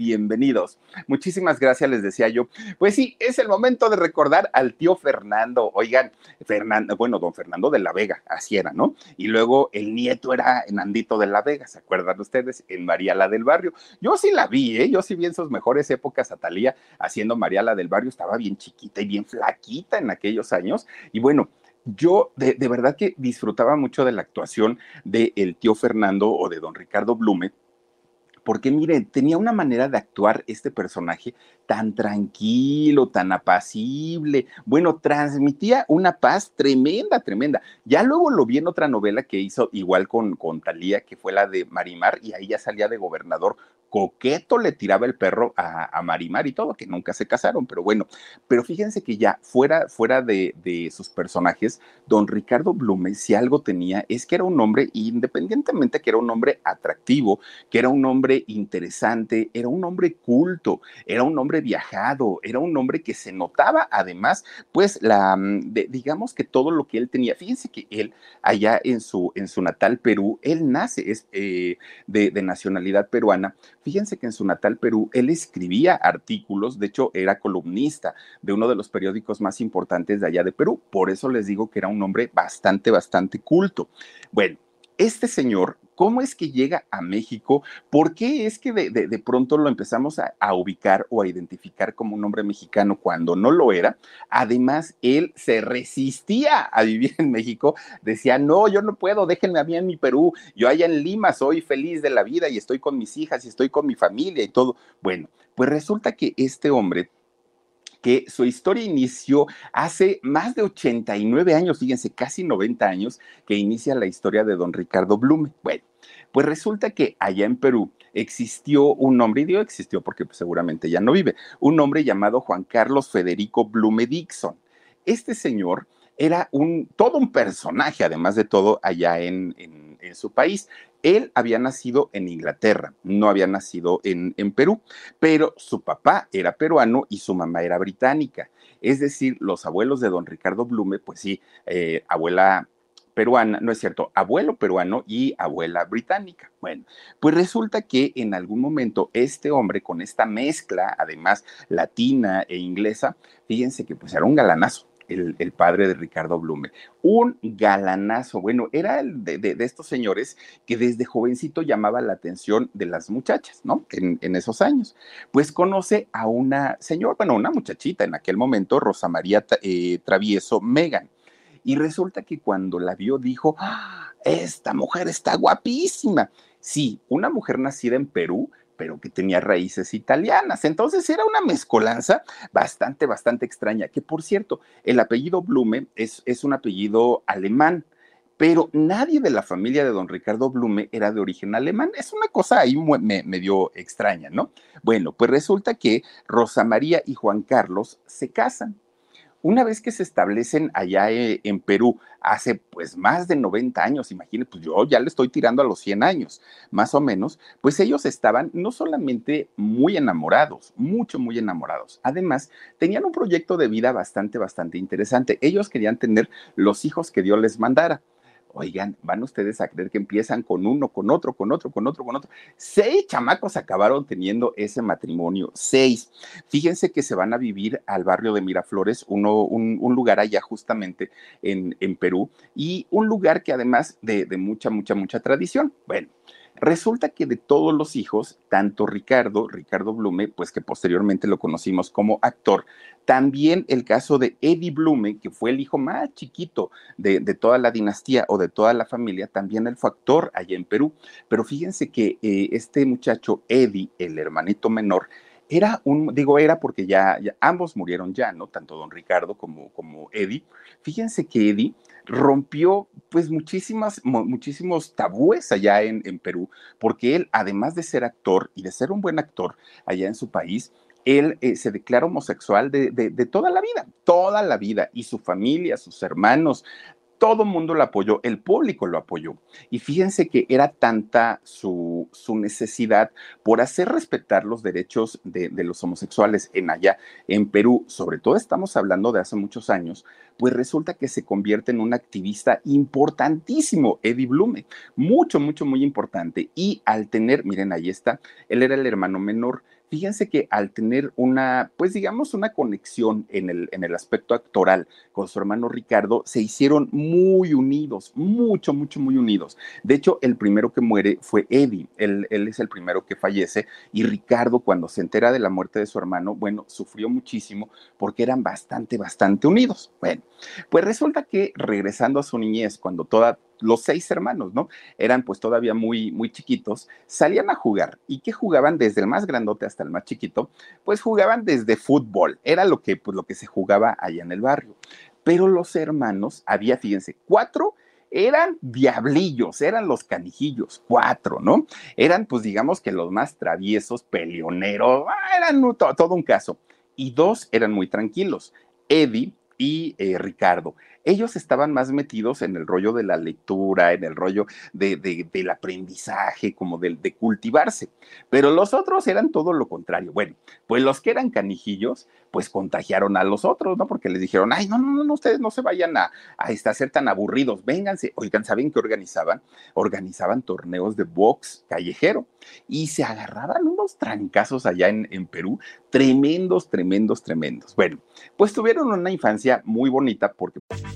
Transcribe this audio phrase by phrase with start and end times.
[0.00, 0.78] bienvenidos.
[1.08, 2.48] Muchísimas gracias, les decía yo.
[2.78, 5.70] Pues sí, es el momento de recordar al tío Fernando.
[5.74, 6.10] Oigan,
[6.46, 8.94] Fernando, bueno, don Fernando de la Vega, así era, ¿no?
[9.18, 12.64] Y luego el nieto era Nandito de la Vega, ¿se acuerdan ustedes?
[12.68, 13.74] En María la del Barrio.
[14.00, 14.88] Yo sí la vi, ¿eh?
[14.88, 18.38] Yo sí vi en sus mejores épocas a Talía haciendo María la del Barrio, estaba
[18.38, 20.86] bien chiquita y bien flaquita en aquellos años.
[21.12, 21.50] Y bueno,
[21.84, 26.58] yo de, verdad que disfrutaba mucho de la actuación del el tío Fernando o de
[26.58, 27.52] don Ricardo Blume,
[28.50, 31.34] porque miren, tenía una manera de actuar este personaje
[31.70, 34.46] tan tranquilo, tan apacible.
[34.66, 37.62] Bueno, transmitía una paz tremenda, tremenda.
[37.84, 41.32] Ya luego lo vi en otra novela que hizo igual con, con Talía, que fue
[41.32, 43.56] la de Marimar, y ahí ya salía de gobernador
[43.90, 48.06] coqueto le tiraba el perro a, Marimar y todo, que nunca se casaron, pero bueno,
[48.48, 53.60] pero fíjense que ya fuera, fuera de, de, sus personajes, don Ricardo Blume, si algo
[53.60, 58.04] tenía, es que era un hombre, independientemente que era un hombre atractivo, que era un
[58.06, 63.32] hombre interesante, era un hombre culto, era un hombre viajado, era un hombre que se
[63.32, 68.12] notaba además, pues la, mm, digamos que todo lo que él tenía, fíjense que él
[68.42, 73.54] allá en su, en su natal Perú, él nace, es eh, de, de nacionalidad peruana,
[73.82, 78.68] Fíjense que en su natal Perú él escribía artículos, de hecho era columnista de uno
[78.68, 81.88] de los periódicos más importantes de allá de Perú, por eso les digo que era
[81.88, 83.88] un hombre bastante, bastante culto.
[84.32, 84.58] Bueno,
[84.98, 87.62] este señor ¿Cómo es que llega a México?
[87.90, 92.24] ¿Por qué es que de, pronto lo empezamos a, ubicar o a identificar como un
[92.24, 93.98] hombre mexicano cuando no lo era?
[94.30, 97.74] Además, él se resistía a vivir en México.
[98.00, 100.32] Decía, no, yo no puedo, déjenme a mí en mi Perú.
[100.56, 103.48] Yo allá en Lima soy feliz de la vida y estoy con mis hijas y
[103.48, 104.76] estoy con mi familia y todo.
[105.02, 107.10] Bueno, pues resulta que este hombre
[108.00, 113.94] que su historia inició hace más de 89 años, fíjense, casi 90 años, que inicia
[113.94, 115.50] la historia de don Ricardo Blume.
[115.62, 115.82] Bueno,
[116.32, 120.90] pues resulta que allá en Perú existió un hombre, y digo existió porque pues, seguramente
[120.90, 124.56] ya no vive, un hombre llamado Juan Carlos Federico Blume Dixon.
[125.06, 125.86] Este señor
[126.20, 130.68] era un, todo un personaje, además de todo, allá en, en, su país.
[131.02, 134.82] Él había nacido en Inglaterra, no había nacido en, en, Perú,
[135.18, 138.50] pero su papá era peruano y su mamá era británica.
[138.82, 142.68] Es decir, los abuelos de don Ricardo Blume, pues sí, eh, abuela
[143.14, 146.50] peruana, no es cierto, abuelo peruano y abuela británica.
[146.60, 146.84] Bueno,
[147.18, 153.16] pues resulta que en algún momento este hombre con esta mezcla, además latina e inglesa,
[153.46, 156.70] fíjense que pues era un galanazo el, padre de Ricardo Blume.
[157.02, 162.86] Un galanazo, bueno, era el de, estos señores que desde jovencito llamaba la atención de
[162.86, 163.84] las muchachas, ¿no?
[163.90, 164.94] En, esos años.
[165.30, 170.60] Pues conoce a una señora, bueno, una muchachita en aquel momento, Rosa María eh, Travieso
[170.60, 171.08] Megan.
[171.64, 176.30] Y resulta que cuando la vio dijo, ¡Ah, esta mujer está guapísima.
[176.60, 180.64] Sí, una mujer nacida en Perú, pero que tenía raíces italianas.
[180.64, 186.44] Entonces era una mezcolanza bastante, bastante extraña, que por cierto, el apellido Blume es, es
[186.44, 187.84] un apellido alemán
[188.38, 191.90] pero nadie de la familia de don Ricardo Blume era de origen alemán.
[191.94, 194.50] Es una cosa ahí medio extraña, ¿no?
[194.82, 198.80] Bueno, pues resulta que Rosa María y Juan Carlos se casan.
[199.42, 204.12] Una vez que se establecen allá eh, en Perú, hace pues más de 90 años,
[204.12, 207.80] imagínense, pues yo ya le estoy tirando a los 100 años, más o menos, pues
[207.80, 213.92] ellos estaban no solamente muy enamorados, mucho, muy enamorados, además tenían un proyecto de vida
[213.92, 215.38] bastante, bastante interesante.
[215.40, 218.02] Ellos querían tener los hijos que Dios les mandara
[218.52, 222.04] Oigan, van ustedes a creer que empiezan con uno, con otro, con otro, con otro,
[222.04, 222.30] con otro.
[222.56, 226.10] Seis chamacos acabaron teniendo ese matrimonio, seis.
[226.48, 231.10] Fíjense que se van a vivir al barrio de Miraflores, uno, un, lugar allá justamente
[231.42, 235.72] en, en, Perú, y un lugar que además de, de mucha, mucha, mucha tradición.
[235.86, 236.08] Bueno,
[236.60, 241.90] Resulta que de todos los hijos, tanto Ricardo, Ricardo Blume, pues que posteriormente lo conocimos
[241.90, 242.66] como actor,
[243.06, 247.70] también el caso de Eddie Blume, que fue el hijo más chiquito de, toda la
[247.70, 250.92] dinastía o de toda la familia, también él fue actor allá en Perú.
[251.28, 255.08] Pero fíjense que eh, este muchacho, Eddie, el hermanito menor,
[255.50, 258.46] era un, digo era porque ya, ambos murieron ya, ¿no?
[258.46, 260.44] Tanto don Ricardo como, como Eddie.
[260.82, 261.74] Fíjense que Eddie
[262.06, 266.48] rompió pues muchísimas, muchísimos tabúes allá en, en, Perú,
[266.78, 270.30] porque él, además de ser actor y de ser un buen actor allá en su
[270.30, 270.72] país,
[271.04, 275.02] él eh, se declara homosexual de, de, de, toda la vida, toda la vida, y
[275.02, 276.64] su familia, sus hermanos,
[277.20, 279.36] todo el mundo lo apoyó, el público lo apoyó.
[279.68, 283.10] Y fíjense que era tanta su, su necesidad
[283.42, 286.96] por hacer respetar los derechos de, de, los homosexuales en allá,
[287.28, 290.06] en Perú, sobre todo estamos hablando de hace muchos años,
[290.38, 294.64] pues resulta que se convierte en un activista importantísimo, Eddie Blume,
[294.96, 296.48] mucho, mucho, muy importante.
[296.54, 298.18] Y al tener, miren, ahí está,
[298.48, 303.50] él era el hermano menor, fíjense que al tener una, pues digamos, una conexión en
[303.50, 309.00] el, en el aspecto actoral con su hermano Ricardo, se hicieron muy unidos, mucho, mucho,
[309.00, 309.58] muy unidos.
[309.82, 313.66] De hecho, el primero que muere fue Eddie, él, él es el primero que fallece
[313.92, 318.22] y Ricardo cuando se entera de la muerte de su hermano, bueno, sufrió muchísimo porque
[318.22, 319.90] eran bastante, bastante unidos.
[320.00, 320.22] Bueno,
[320.68, 324.68] pues resulta que regresando a su niñez, cuando toda los seis hermanos, ¿no?
[324.98, 327.98] Eran pues todavía muy, muy chiquitos, salían a jugar.
[328.06, 330.50] ¿Y qué jugaban desde el más grandote hasta el más chiquito?
[330.84, 334.40] Pues jugaban desde fútbol, era lo que, pues, lo que se jugaba allá en el
[334.40, 334.76] barrio.
[335.24, 337.74] Pero los hermanos, había, fíjense, cuatro
[338.10, 341.66] eran diablillos, eran los canijillos, cuatro, ¿no?
[341.96, 346.58] Eran, pues digamos que los más traviesos, peleoneros, ah, eran todo un caso.
[346.96, 348.52] Y dos eran muy tranquilos,
[348.88, 350.74] Eddie y eh, Ricardo
[351.04, 355.50] ellos estaban más metidos en el rollo de la lectura, en el rollo de, del
[355.50, 357.90] aprendizaje, como de, de cultivarse.
[358.28, 360.12] Pero los otros eran todo lo contrario.
[360.12, 360.36] Bueno,
[360.66, 363.86] pues los que eran canijillos, pues contagiaron a los otros, ¿no?
[363.86, 366.90] Porque les dijeron, ay, no, no, no, ustedes no se vayan a, a, este, ser
[366.90, 368.12] tan aburridos, vénganse.
[368.14, 369.42] Oigan, ¿saben qué organizaban?
[369.74, 372.26] Organizaban torneos de box callejero
[372.68, 375.58] y se agarraban unos trancazos allá en, en Perú,
[375.90, 377.74] tremendos, tremendos, tremendos.
[377.74, 377.98] Bueno,
[378.36, 380.60] pues tuvieron una infancia muy bonita porque...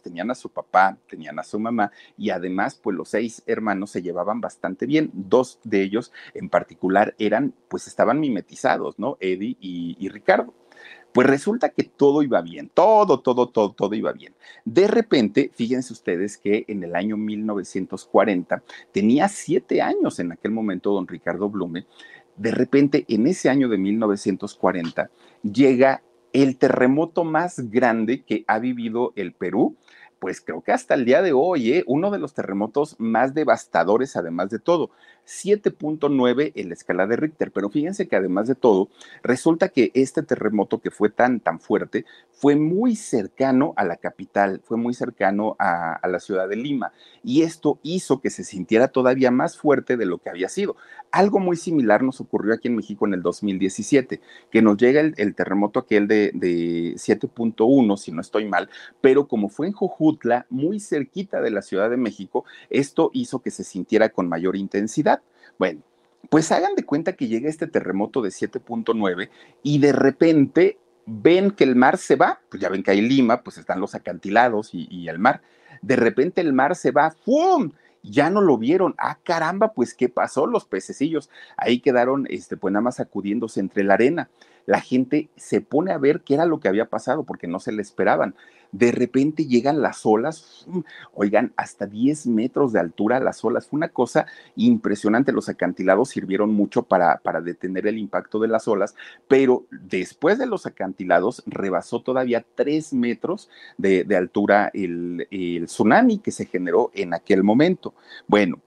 [0.00, 4.02] tenían a su papá, tenían a su mamá y además pues los seis hermanos se
[4.02, 5.10] llevaban bastante bien.
[5.12, 9.16] Dos de ellos en particular eran pues estaban mimetizados, ¿no?
[9.20, 10.54] Eddie y, Ricardo.
[11.12, 14.34] Pues resulta que todo iba bien, todo, todo, todo, todo iba bien.
[14.64, 18.62] De repente, fíjense ustedes que en el año 1940,
[18.92, 21.84] tenía siete años en aquel momento don Ricardo Blume,
[22.36, 25.10] de repente en ese año de 1940
[25.42, 29.76] llega el terremoto más grande que ha vivido el Perú
[30.22, 31.84] pues creo que hasta el día de hoy, ¿eh?
[31.88, 34.90] uno de los terremotos más devastadores, además de todo.
[35.32, 38.88] 7.9 en la escala de Richter, pero fíjense que además de todo,
[39.22, 44.60] resulta que este terremoto que fue tan, tan fuerte fue muy cercano a la capital,
[44.64, 46.92] fue muy cercano a, la ciudad de Lima,
[47.24, 50.76] y esto hizo que se sintiera todavía más fuerte de lo que había sido.
[51.10, 54.20] Algo muy similar nos ocurrió aquí en México en el 2017,
[54.50, 58.68] que nos llega el, terremoto aquel de, de 7.1, si no estoy mal,
[59.00, 63.50] pero como fue en Jojutla, muy cerquita de la Ciudad de México, esto hizo que
[63.50, 65.21] se sintiera con mayor intensidad.
[65.62, 65.80] Bueno,
[66.28, 69.30] pues hagan de cuenta que llega este terremoto de 7.9
[69.62, 70.76] y de repente
[71.06, 73.94] ven que el mar se va, pues ya ven que hay Lima, pues están los
[73.94, 75.40] acantilados y, el mar.
[75.80, 77.70] De repente el mar se va, ¡fum!
[78.02, 78.96] Ya no lo vieron.
[78.98, 80.48] Ah, caramba, pues ¿qué pasó?
[80.48, 84.30] Los pececillos ahí quedaron, este, pues nada más sacudiéndose entre la arena.
[84.66, 87.70] La gente se pone a ver qué era lo que había pasado porque no se
[87.70, 88.34] le esperaban
[88.72, 90.80] de repente llegan las olas, mm,
[91.14, 93.66] oigan, hasta 10 metros de altura las olas.
[93.68, 94.26] Fue una cosa
[94.56, 95.30] impresionante.
[95.30, 98.94] Los acantilados sirvieron mucho para, para detener el impacto de las olas,
[99.28, 106.30] pero después de los acantilados rebasó todavía 3 metros de, altura el, el tsunami que
[106.30, 107.94] se generó en aquel momento.
[108.26, 108.58] Bueno,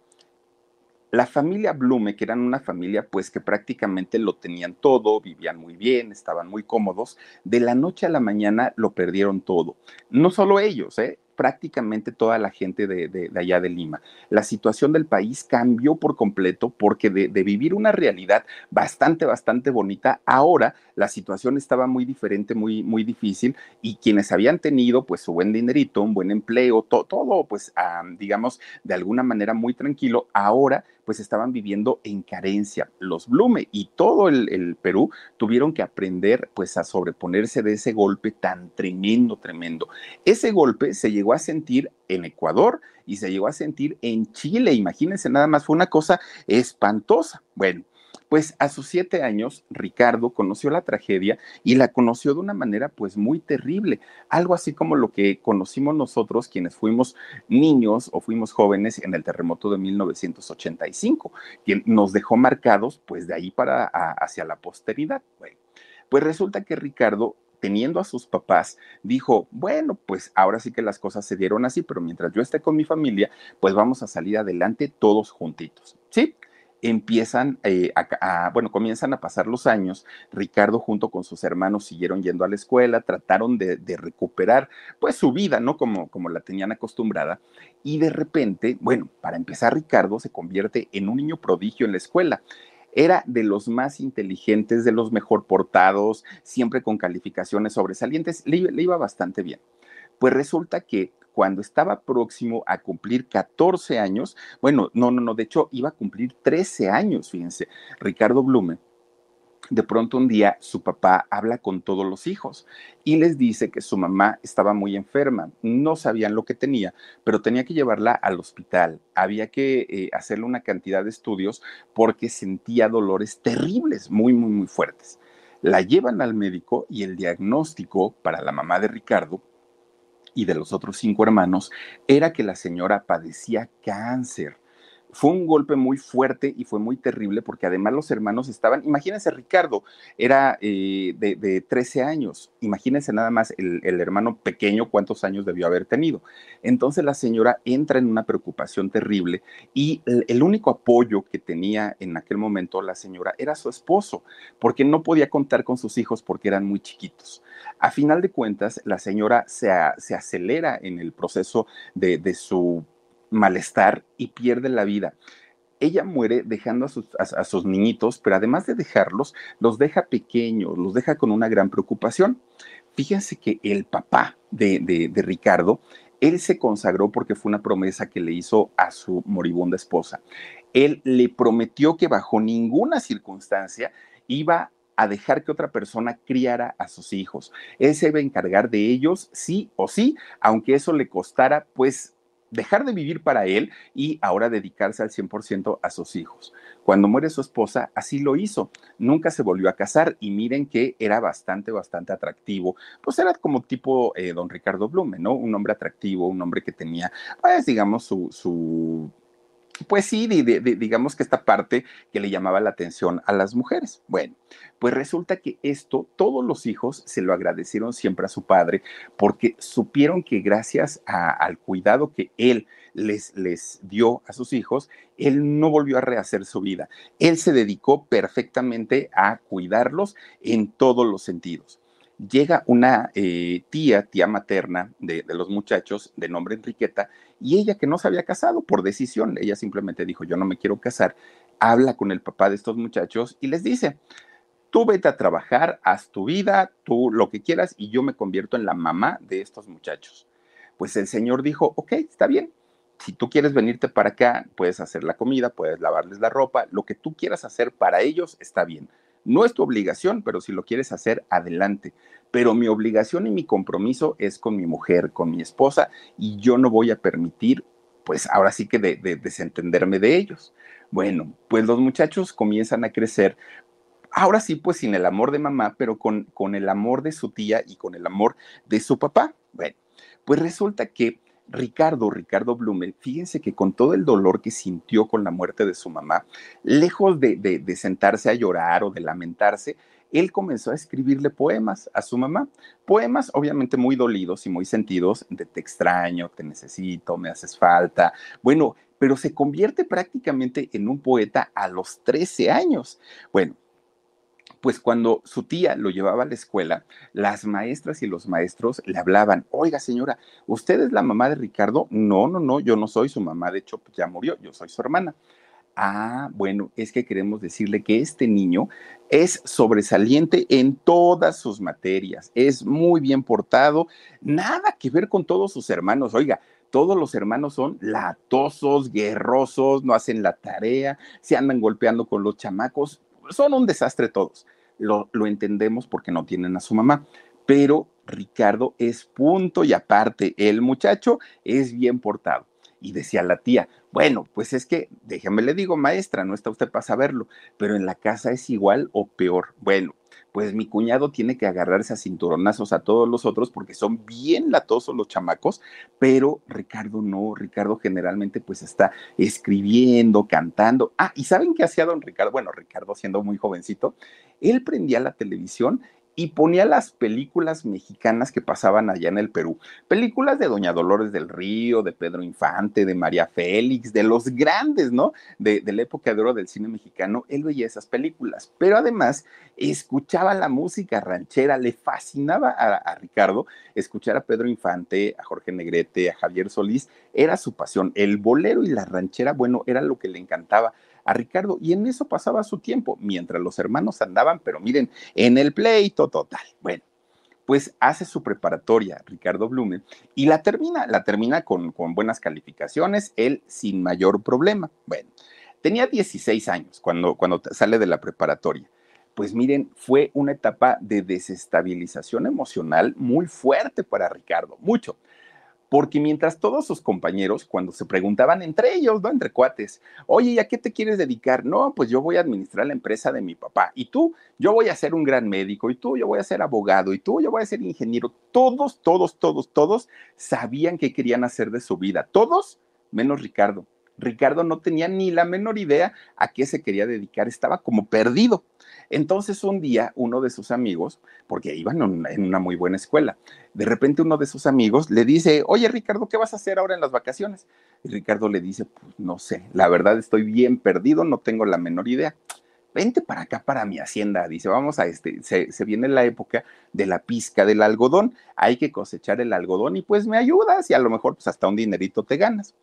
[1.12, 5.76] la familia Blume, que eran una familia pues que prácticamente lo tenían todo, vivían muy
[5.76, 9.78] bien, estaban muy cómodos, de la noche a la mañana lo perdieron todo.
[10.10, 11.20] No solo ellos, ¿eh?
[11.36, 14.02] prácticamente toda la gente de, allá de Lima.
[14.30, 20.22] La situación del país cambió por completo porque de, vivir una realidad bastante, bastante bonita,
[20.26, 25.34] ahora la situación estaba muy diferente, muy, muy difícil y quienes habían tenido pues su
[25.34, 27.74] buen dinerito, un buen empleo, todo pues
[28.18, 32.90] digamos de alguna manera muy tranquilo, ahora pues estaban viviendo en carencia.
[33.00, 37.94] Los Blume y todo el, el, Perú tuvieron que aprender pues a sobreponerse de ese
[37.94, 39.88] golpe tan tremendo, tremendo.
[40.26, 44.74] Ese golpe se llegó a sentir en Ecuador y se llegó a sentir en Chile.
[44.74, 47.44] Imagínense, nada más fue una cosa espantosa.
[47.54, 47.84] Bueno,
[48.30, 52.90] pues a sus siete años, Ricardo conoció la tragedia y la conoció de una manera
[52.90, 57.16] pues muy terrible, algo así como lo que conocimos nosotros quienes fuimos
[57.48, 61.32] niños o fuimos jóvenes en el terremoto de 1985,
[61.66, 65.22] que nos dejó marcados pues de ahí para hacia la posteridad.
[66.10, 71.00] pues resulta que Ricardo teniendo a sus papás, dijo, bueno, pues ahora sí que las
[71.00, 74.38] cosas se dieron así, pero mientras yo esté con mi familia, pues vamos a salir
[74.38, 76.36] adelante todos juntitos, ¿sí?
[76.90, 80.06] Empiezan eh, a, bueno, comienzan a pasar los años.
[80.32, 85.32] Ricardo junto con sus hermanos siguieron yendo a la escuela, trataron de, recuperar pues su
[85.32, 85.78] vida, ¿no?
[85.78, 87.40] Como, como la tenían acostumbrada.
[87.84, 91.98] Y de repente, bueno, para empezar, Ricardo se convierte en un niño prodigio en la
[91.98, 92.42] escuela
[92.98, 98.84] era de los más inteligentes, de los mejor portados, siempre con calificaciones sobresalientes, le, le,
[98.84, 99.60] iba bastante bien.
[100.18, 105.44] Pues resulta que cuando estaba próximo a cumplir 14 años, bueno, no, no, no, de
[105.44, 107.68] hecho iba a cumplir 13 años, fíjense,
[108.00, 108.78] Ricardo Blume.
[109.70, 112.68] De pronto un día su papá habla con todos los hijos
[113.04, 116.94] y les dice que su mamá estaba muy enferma, no sabían lo que tenía,
[117.26, 121.62] pero tenía que llevarla al hospital, había que eh, hacerle una cantidad de estudios
[121.94, 125.20] porque sentía dolores terribles, muy, muy, muy fuertes.
[125.62, 129.42] La llevan al médico y el diagnóstico para la mamá de Ricardo
[130.36, 131.72] y de los otros cinco hermanos
[132.08, 134.58] era que la señora padecía cáncer.
[135.16, 139.32] Fue un golpe muy fuerte y fue muy terrible porque además los hermanos estaban, imagínense
[139.32, 139.86] Ricardo,
[140.18, 145.86] era eh, de, 13 años, imagínense nada más el, hermano pequeño cuántos años debió haber
[145.86, 146.22] tenido.
[146.64, 149.42] Entonces la señora entra en una preocupación terrible
[149.74, 154.22] y el, único apoyo que tenía en aquel momento la señora era su esposo,
[154.60, 157.42] porque no podía contar con sus hijos porque eran muy chiquitos.
[157.80, 162.86] A final de cuentas, la señora se, acelera en el proceso de, de su
[163.30, 165.14] malestar y pierde la vida.
[165.80, 171.16] Ella muere dejando a sus, niñitos, pero además de dejarlos, los deja pequeños, los deja
[171.16, 172.42] con una gran preocupación.
[172.96, 175.82] Fíjense que el papá de, de Ricardo,
[176.22, 180.22] él se consagró porque fue una promesa que le hizo a su moribunda esposa.
[180.74, 183.92] Él le prometió que bajo ninguna circunstancia
[184.28, 187.52] iba a dejar que otra persona criara a sus hijos.
[187.80, 192.16] Él se iba a encargar de ellos sí o sí, aunque eso le costara pues
[192.52, 196.54] dejar de vivir para él y ahora dedicarse al 100% a sus hijos.
[196.84, 198.72] Cuando muere su esposa, así lo hizo.
[198.98, 202.76] Nunca se volvió a casar y miren que era bastante, bastante atractivo.
[203.02, 205.34] Pues era como tipo eh, don Ricardo Blume, ¿no?
[205.34, 207.12] Un hombre atractivo, un hombre que tenía,
[207.42, 209.12] pues digamos, su, su
[209.88, 214.02] pues sí, digamos que esta parte que le llamaba la atención a las mujeres.
[214.08, 214.36] Bueno,
[214.80, 218.84] pues resulta que esto todos los hijos se lo agradecieron siempre a su padre
[219.18, 225.60] porque supieron que gracias al cuidado que él les, les dio a sus hijos, él
[225.60, 226.88] no volvió a rehacer su vida.
[227.20, 231.80] Él se dedicó perfectamente a cuidarlos en todos los sentidos
[232.18, 237.88] llega una eh, tía, tía materna de, los muchachos de nombre Enriqueta, y ella que
[237.88, 241.16] no se había casado por decisión, ella simplemente dijo, yo no me quiero casar,
[241.60, 243.98] habla con el papá de estos muchachos y les dice,
[244.70, 248.58] tú vete a trabajar, haz tu vida, tú lo que quieras, y yo me convierto
[248.58, 250.28] en la mamá de estos muchachos.
[250.78, 252.52] Pues el señor dijo, ok, está bien.
[253.00, 256.84] Si tú quieres venirte para acá, puedes hacer la comida, puedes lavarles la ropa, lo
[256.84, 258.90] que tú quieras hacer para ellos está bien
[259.26, 261.94] no es tu obligación, pero si lo quieres hacer, adelante.
[262.36, 266.58] Pero mi obligación y mi compromiso es con mi mujer, con mi esposa, y yo
[266.58, 267.64] no voy a permitir,
[268.04, 270.54] pues ahora sí que de, desentenderme de ellos.
[270.92, 273.38] Bueno, pues los muchachos comienzan a crecer,
[274.12, 277.32] ahora sí, pues sin el amor de mamá, pero con, con el amor de su
[277.32, 279.34] tía y con el amor de su papá.
[279.54, 279.78] Bueno,
[280.26, 285.24] Pues resulta que Ricardo, Ricardo Blume, fíjense que con todo el dolor que sintió con
[285.24, 286.26] la muerte de su mamá,
[286.64, 289.78] lejos de, de, sentarse a llorar o de lamentarse,
[290.12, 292.48] él comenzó a escribirle poemas a su mamá.
[292.86, 298.14] Poemas obviamente muy dolidos y muy sentidos de te extraño, te necesito, me haces falta.
[298.42, 303.00] Bueno, pero se convierte prácticamente en un poeta a los 13 años.
[303.32, 303.56] Bueno,
[304.66, 308.98] pues cuando su tía lo llevaba a la escuela, las maestras y los maestros le
[308.98, 311.86] hablaban, oiga señora, ¿usted es la mamá de Ricardo?
[311.92, 314.82] No, no, no, yo no soy su mamá, de hecho ya murió, yo soy su
[314.82, 315.14] hermana.
[315.76, 318.70] Ah, bueno, es que queremos decirle que este niño
[319.10, 323.88] es sobresaliente en todas sus materias, es muy bien portado,
[324.22, 326.14] nada que ver con todos sus hermanos.
[326.14, 326.40] Oiga,
[326.70, 332.38] todos los hermanos son latosos, guerrosos, no hacen la tarea, se andan golpeando con los
[332.38, 334.46] chamacos, son un desastre todos
[334.78, 337.06] lo, entendemos porque no tienen a su mamá,
[337.46, 342.46] pero Ricardo es punto y aparte, el muchacho es bien portado.
[342.82, 346.70] Y decía la tía, bueno, pues es que, déjame le digo, maestra, no está usted
[346.70, 347.28] para saberlo,
[347.58, 349.56] pero en la casa es igual o peor.
[349.60, 349.96] Bueno,
[350.36, 354.52] pues mi cuñado tiene que agarrarse a cinturonazos a todos los otros porque son bien
[354.52, 355.62] latosos los chamacos,
[355.98, 360.92] pero Ricardo no, Ricardo generalmente pues está escribiendo, cantando.
[360.98, 362.34] Ah, ¿y saben qué hacía don Ricardo?
[362.34, 363.96] Bueno, Ricardo siendo muy jovencito,
[364.42, 365.82] él prendía la televisión
[366.16, 369.60] y ponía las películas mexicanas que pasaban allá en el Perú.
[369.88, 374.92] Películas de Doña Dolores del Río, de Pedro Infante, de María Félix, de los grandes,
[374.92, 375.14] ¿no?
[375.38, 377.26] De, la época de oro del cine mexicano.
[377.28, 379.26] Él veía esas películas, pero además
[379.58, 385.52] escuchaba la música ranchera, le fascinaba a, a Ricardo escuchar a Pedro Infante, a Jorge
[385.52, 387.92] Negrete, a Javier Solís, era su pasión.
[387.96, 390.74] El bolero y la ranchera, bueno, era lo que le encantaba
[391.06, 395.38] a Ricardo y en eso pasaba su tiempo, mientras los hermanos andaban, pero miren, en
[395.38, 396.42] el pleito total.
[396.60, 396.84] Bueno,
[397.46, 399.82] pues hace su preparatoria Ricardo Blume
[400.16, 404.72] y la termina, la termina con, con buenas calificaciones, él sin mayor problema.
[404.88, 405.10] Bueno,
[405.62, 408.68] tenía 16 años cuando, cuando sale de la preparatoria.
[409.14, 414.98] Pues miren, fue una etapa de desestabilización emocional muy fuerte para Ricardo, mucho
[415.70, 419.10] porque mientras todos sus compañeros, cuando se preguntaban entre ellos, ¿no?
[419.10, 421.46] Entre cuates, oye, ¿y a qué te quieres dedicar?
[421.46, 424.70] No, pues yo voy a administrar la empresa de mi papá, y tú, yo voy
[424.70, 427.32] a ser un gran médico, y tú, yo voy a ser abogado, y tú, yo
[427.32, 428.14] voy a ser ingeniero.
[428.32, 432.60] Todos, todos, todos, todos sabían qué querían hacer de su vida, todos,
[432.92, 433.66] menos Ricardo.
[433.98, 438.44] Ricardo no tenía ni la menor idea a qué se quería dedicar, estaba como perdido.
[438.90, 443.18] Entonces un día uno de sus amigos, porque iban en una muy buena escuela,
[443.54, 446.76] de repente uno de sus amigos le dice, oye Ricardo, ¿qué vas a hacer ahora
[446.76, 447.48] en las vacaciones?
[447.84, 451.58] Y Ricardo le dice, pues no sé, la verdad estoy bien perdido, no tengo la
[451.58, 452.16] menor idea.
[452.74, 454.28] Vente para acá, para mi hacienda.
[454.28, 458.14] Dice, vamos a este, se, se viene la época de la pizca del algodón.
[458.36, 461.48] Hay que cosechar el algodón y pues me ayudas y a lo mejor pues hasta
[461.48, 462.54] un dinerito te ganas.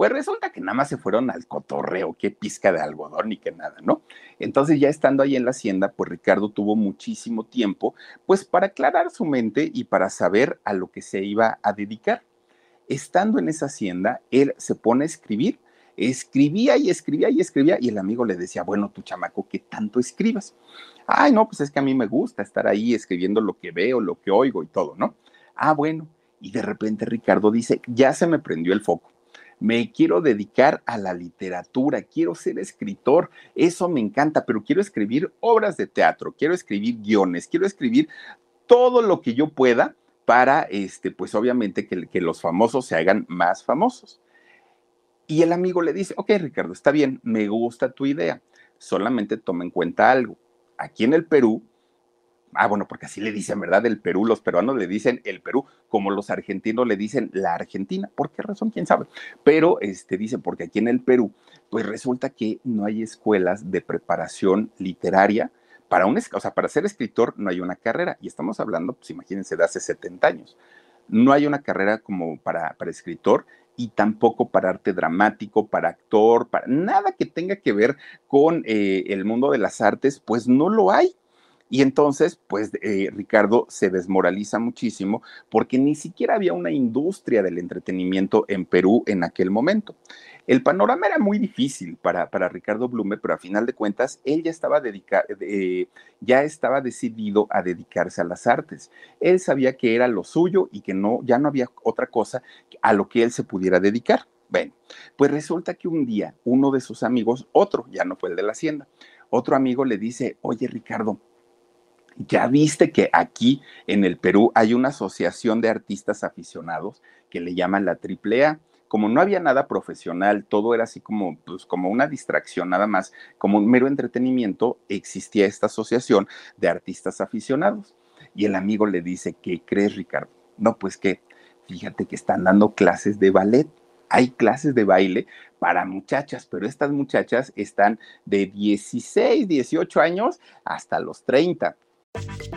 [0.00, 3.52] Pues resulta que nada más se fueron al cotorreo, qué pizca de algodón ni qué
[3.52, 4.00] nada, ¿no?
[4.38, 9.10] Entonces ya estando ahí en la hacienda, pues Ricardo tuvo muchísimo tiempo, pues para aclarar
[9.10, 12.22] su mente y para saber a lo que se iba a dedicar.
[12.88, 15.58] Estando en esa hacienda, él se pone a escribir,
[15.98, 20.00] escribía y escribía y escribía y el amigo le decía, bueno, tu chamaco, ¿qué tanto
[20.00, 20.54] escribas?
[21.06, 24.00] Ay, no, pues es que a mí me gusta estar ahí escribiendo lo que veo,
[24.00, 25.14] lo que oigo y todo, ¿no?
[25.54, 26.08] Ah, bueno.
[26.40, 29.09] Y de repente Ricardo dice, ya se me prendió el foco
[29.60, 35.32] me quiero dedicar a la literatura, quiero ser escritor, eso me encanta, pero quiero escribir
[35.40, 38.08] obras de teatro, quiero escribir guiones, quiero escribir
[38.66, 39.94] todo lo que yo pueda
[40.24, 44.20] para, este, pues obviamente que, que los famosos se hagan más famosos.
[45.26, 48.40] Y el amigo le dice, ok Ricardo, está bien, me gusta tu idea,
[48.78, 50.36] solamente toma en cuenta algo.
[50.78, 51.62] Aquí en el Perú
[52.54, 53.86] Ah, bueno, porque así le dicen, ¿verdad?
[53.86, 58.10] El Perú, los peruanos le dicen el Perú, como los argentinos le dicen la Argentina.
[58.14, 58.70] ¿Por qué razón?
[58.70, 59.06] ¿Quién sabe?
[59.44, 61.32] Pero este dice, porque aquí en el Perú,
[61.70, 65.50] pues resulta que no hay escuelas de preparación literaria.
[65.88, 69.10] Para, un, o sea, para ser escritor no hay una carrera, y estamos hablando, pues
[69.10, 70.56] imagínense, de hace 70 años.
[71.08, 73.44] No hay una carrera como para, para escritor
[73.76, 79.04] y tampoco para arte dramático, para actor, para nada que tenga que ver con eh,
[79.06, 81.14] el mundo de las artes, pues no lo hay.
[81.70, 87.58] Y entonces, pues eh, Ricardo se desmoraliza muchísimo porque ni siquiera había una industria del
[87.58, 89.94] entretenimiento en Perú en aquel momento.
[90.48, 94.42] El panorama era muy difícil para, para Ricardo Blume, pero a final de cuentas él
[94.42, 95.86] ya estaba, eh,
[96.20, 98.90] ya estaba decidido a dedicarse a las artes.
[99.20, 102.42] Él sabía que era lo suyo y que no, ya no había otra cosa
[102.82, 104.26] a lo que él se pudiera dedicar.
[104.48, 104.72] Bueno,
[105.16, 108.42] pues resulta que un día uno de sus amigos, otro, ya no fue el de
[108.42, 108.88] la hacienda,
[109.28, 111.20] otro amigo le dice, oye Ricardo,
[112.16, 117.54] ya viste que aquí en el Perú hay una asociación de artistas aficionados que le
[117.54, 118.58] llaman la AAA.
[118.88, 123.12] Como no había nada profesional, todo era así como, pues, como una distracción nada más,
[123.38, 127.94] como un mero entretenimiento, existía esta asociación de artistas aficionados.
[128.34, 130.30] Y el amigo le dice, ¿qué crees, Ricardo?
[130.58, 131.22] No, pues que,
[131.68, 133.68] fíjate que están dando clases de ballet.
[134.08, 135.26] Hay clases de baile
[135.60, 141.76] para muchachas, pero estas muchachas están de 16, 18 años hasta los 30.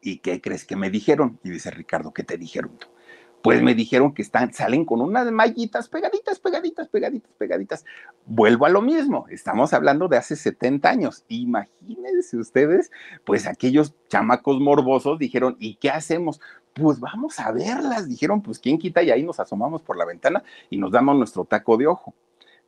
[0.00, 1.38] ¿Y qué crees que me dijeron?
[1.44, 2.86] Y dice Ricardo, ¿qué te dijeron tú?
[3.42, 7.84] Pues me dijeron que están, salen con unas mallitas pegaditas, pegaditas, pegaditas, pegaditas.
[8.26, 11.24] Vuelvo a lo mismo, estamos hablando de hace 70 años.
[11.28, 12.90] Imagínense ustedes,
[13.24, 16.40] pues aquellos chamacos morbosos dijeron, ¿y qué hacemos?
[16.74, 20.42] Pues vamos a verlas, dijeron, pues quién quita y ahí nos asomamos por la ventana
[20.68, 22.14] y nos damos nuestro taco de ojo.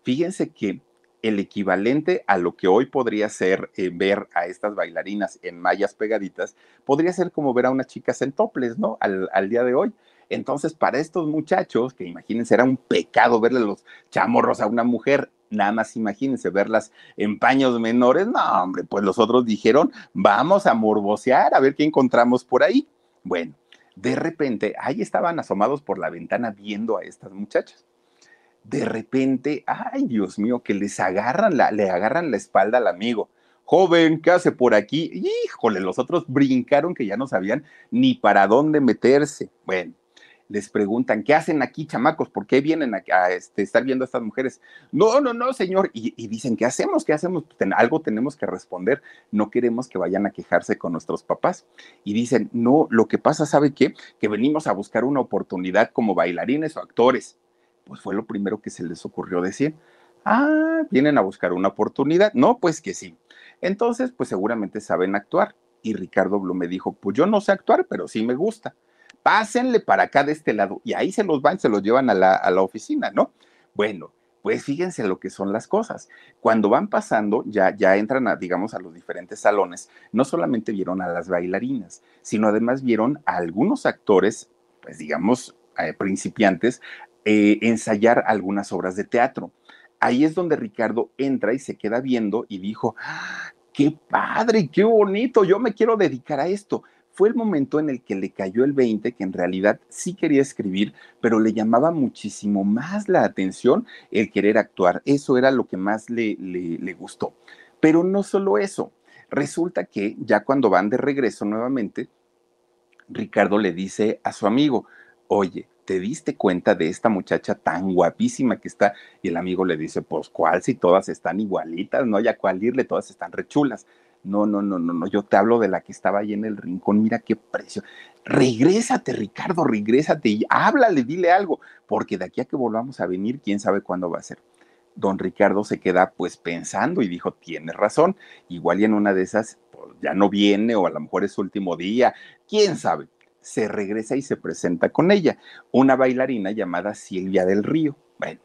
[0.02, 0.80] Fíjense que
[1.22, 5.94] el equivalente a lo que hoy podría ser eh, ver a estas bailarinas en mallas
[5.94, 8.98] pegaditas, podría ser como ver a unas chicas en toples, ¿no?
[9.00, 9.92] Al, al, día de hoy.
[10.28, 15.30] Entonces, para estos muchachos, que imagínense, era un pecado verle los chamorros a una mujer,
[15.50, 20.74] nada más imagínense verlas en paños menores, no, hombre, pues los otros dijeron, vamos a
[20.74, 22.88] morbosear, a ver qué encontramos por ahí.
[23.22, 23.54] Bueno,
[23.94, 27.84] de repente, ahí estaban asomados por la ventana viendo a estas muchachas
[28.64, 33.28] de repente, ay Dios mío, que les agarran la, le agarran la espalda al amigo.
[33.64, 35.24] Joven, ¿qué hace por aquí?
[35.46, 39.50] Híjole, los otros brincaron que ya no sabían ni para dónde meterse.
[39.64, 39.94] Bueno,
[40.48, 42.28] les preguntan, ¿qué hacen aquí, chamacos?
[42.28, 44.60] ¿Por qué vienen a, este, estar viendo a estas mujeres?
[44.90, 45.90] No, no, no, señor.
[45.94, 47.06] Y, dicen, ¿qué hacemos?
[47.06, 47.44] ¿Qué hacemos?
[47.74, 49.02] Algo tenemos que responder.
[49.30, 51.64] No queremos que vayan a quejarse con nuestros papás.
[52.04, 53.94] Y dicen, no, lo que pasa, ¿sabe qué?
[54.20, 57.38] Que venimos a buscar una oportunidad como bailarines o actores
[57.84, 59.74] pues fue lo primero que se les ocurrió decir.
[60.24, 62.32] Ah, vienen a buscar una oportunidad.
[62.34, 63.16] No, pues que sí.
[63.60, 65.54] Entonces, pues seguramente saben actuar.
[65.82, 68.74] Y Ricardo Blum me dijo, pues yo no sé actuar, pero sí me gusta.
[69.22, 70.80] Pásenle para acá de este lado.
[70.84, 73.32] Y ahí se los van, se los llevan a la, a la oficina, ¿no?
[73.74, 76.08] Bueno, pues fíjense lo que son las cosas.
[76.40, 81.00] Cuando van pasando, ya, ya entran, a, digamos, a los diferentes salones, no solamente vieron
[81.00, 84.50] a las bailarinas, sino además vieron a algunos actores,
[84.82, 86.82] pues digamos, eh, principiantes,
[87.24, 89.52] eh, ensayar algunas obras de teatro.
[90.00, 94.84] Ahí es donde Ricardo entra y se queda viendo y dijo, ¡Ah, qué padre, qué
[94.84, 96.82] bonito, yo me quiero dedicar a esto.
[97.12, 100.40] Fue el momento en el que le cayó el 20, que en realidad sí quería
[100.40, 105.02] escribir, pero le llamaba muchísimo más la atención el querer actuar.
[105.04, 107.34] Eso era lo que más le, le, le gustó.
[107.80, 108.92] Pero no solo eso,
[109.28, 112.08] resulta que ya cuando van de regreso nuevamente,
[113.08, 114.86] Ricardo le dice a su amigo,
[115.28, 118.94] oye, ¿te diste cuenta de esta muchacha tan guapísima que está?
[119.22, 120.62] Y el amigo le dice, pues, ¿cuál?
[120.62, 123.86] Si todas están igualitas, no hay a cuál irle, todas están rechulas.
[124.24, 126.56] No, no, no, no, no, yo te hablo de la que estaba ahí en el
[126.56, 127.82] rincón, mira qué precio.
[128.24, 133.40] Regrésate, Ricardo, regrésate y háblale, dile algo, porque de aquí a que volvamos a venir,
[133.40, 134.38] quién sabe cuándo va a ser.
[134.94, 138.14] Don Ricardo se queda pues pensando y dijo, tienes razón,
[138.48, 141.32] igual y en una de esas pues, ya no viene o a lo mejor es
[141.32, 142.14] su último día,
[142.46, 143.08] quién sabe
[143.42, 145.38] se regresa y se presenta con ella,
[145.70, 147.96] una bailarina llamada Silvia del Río.
[148.18, 148.40] Bueno,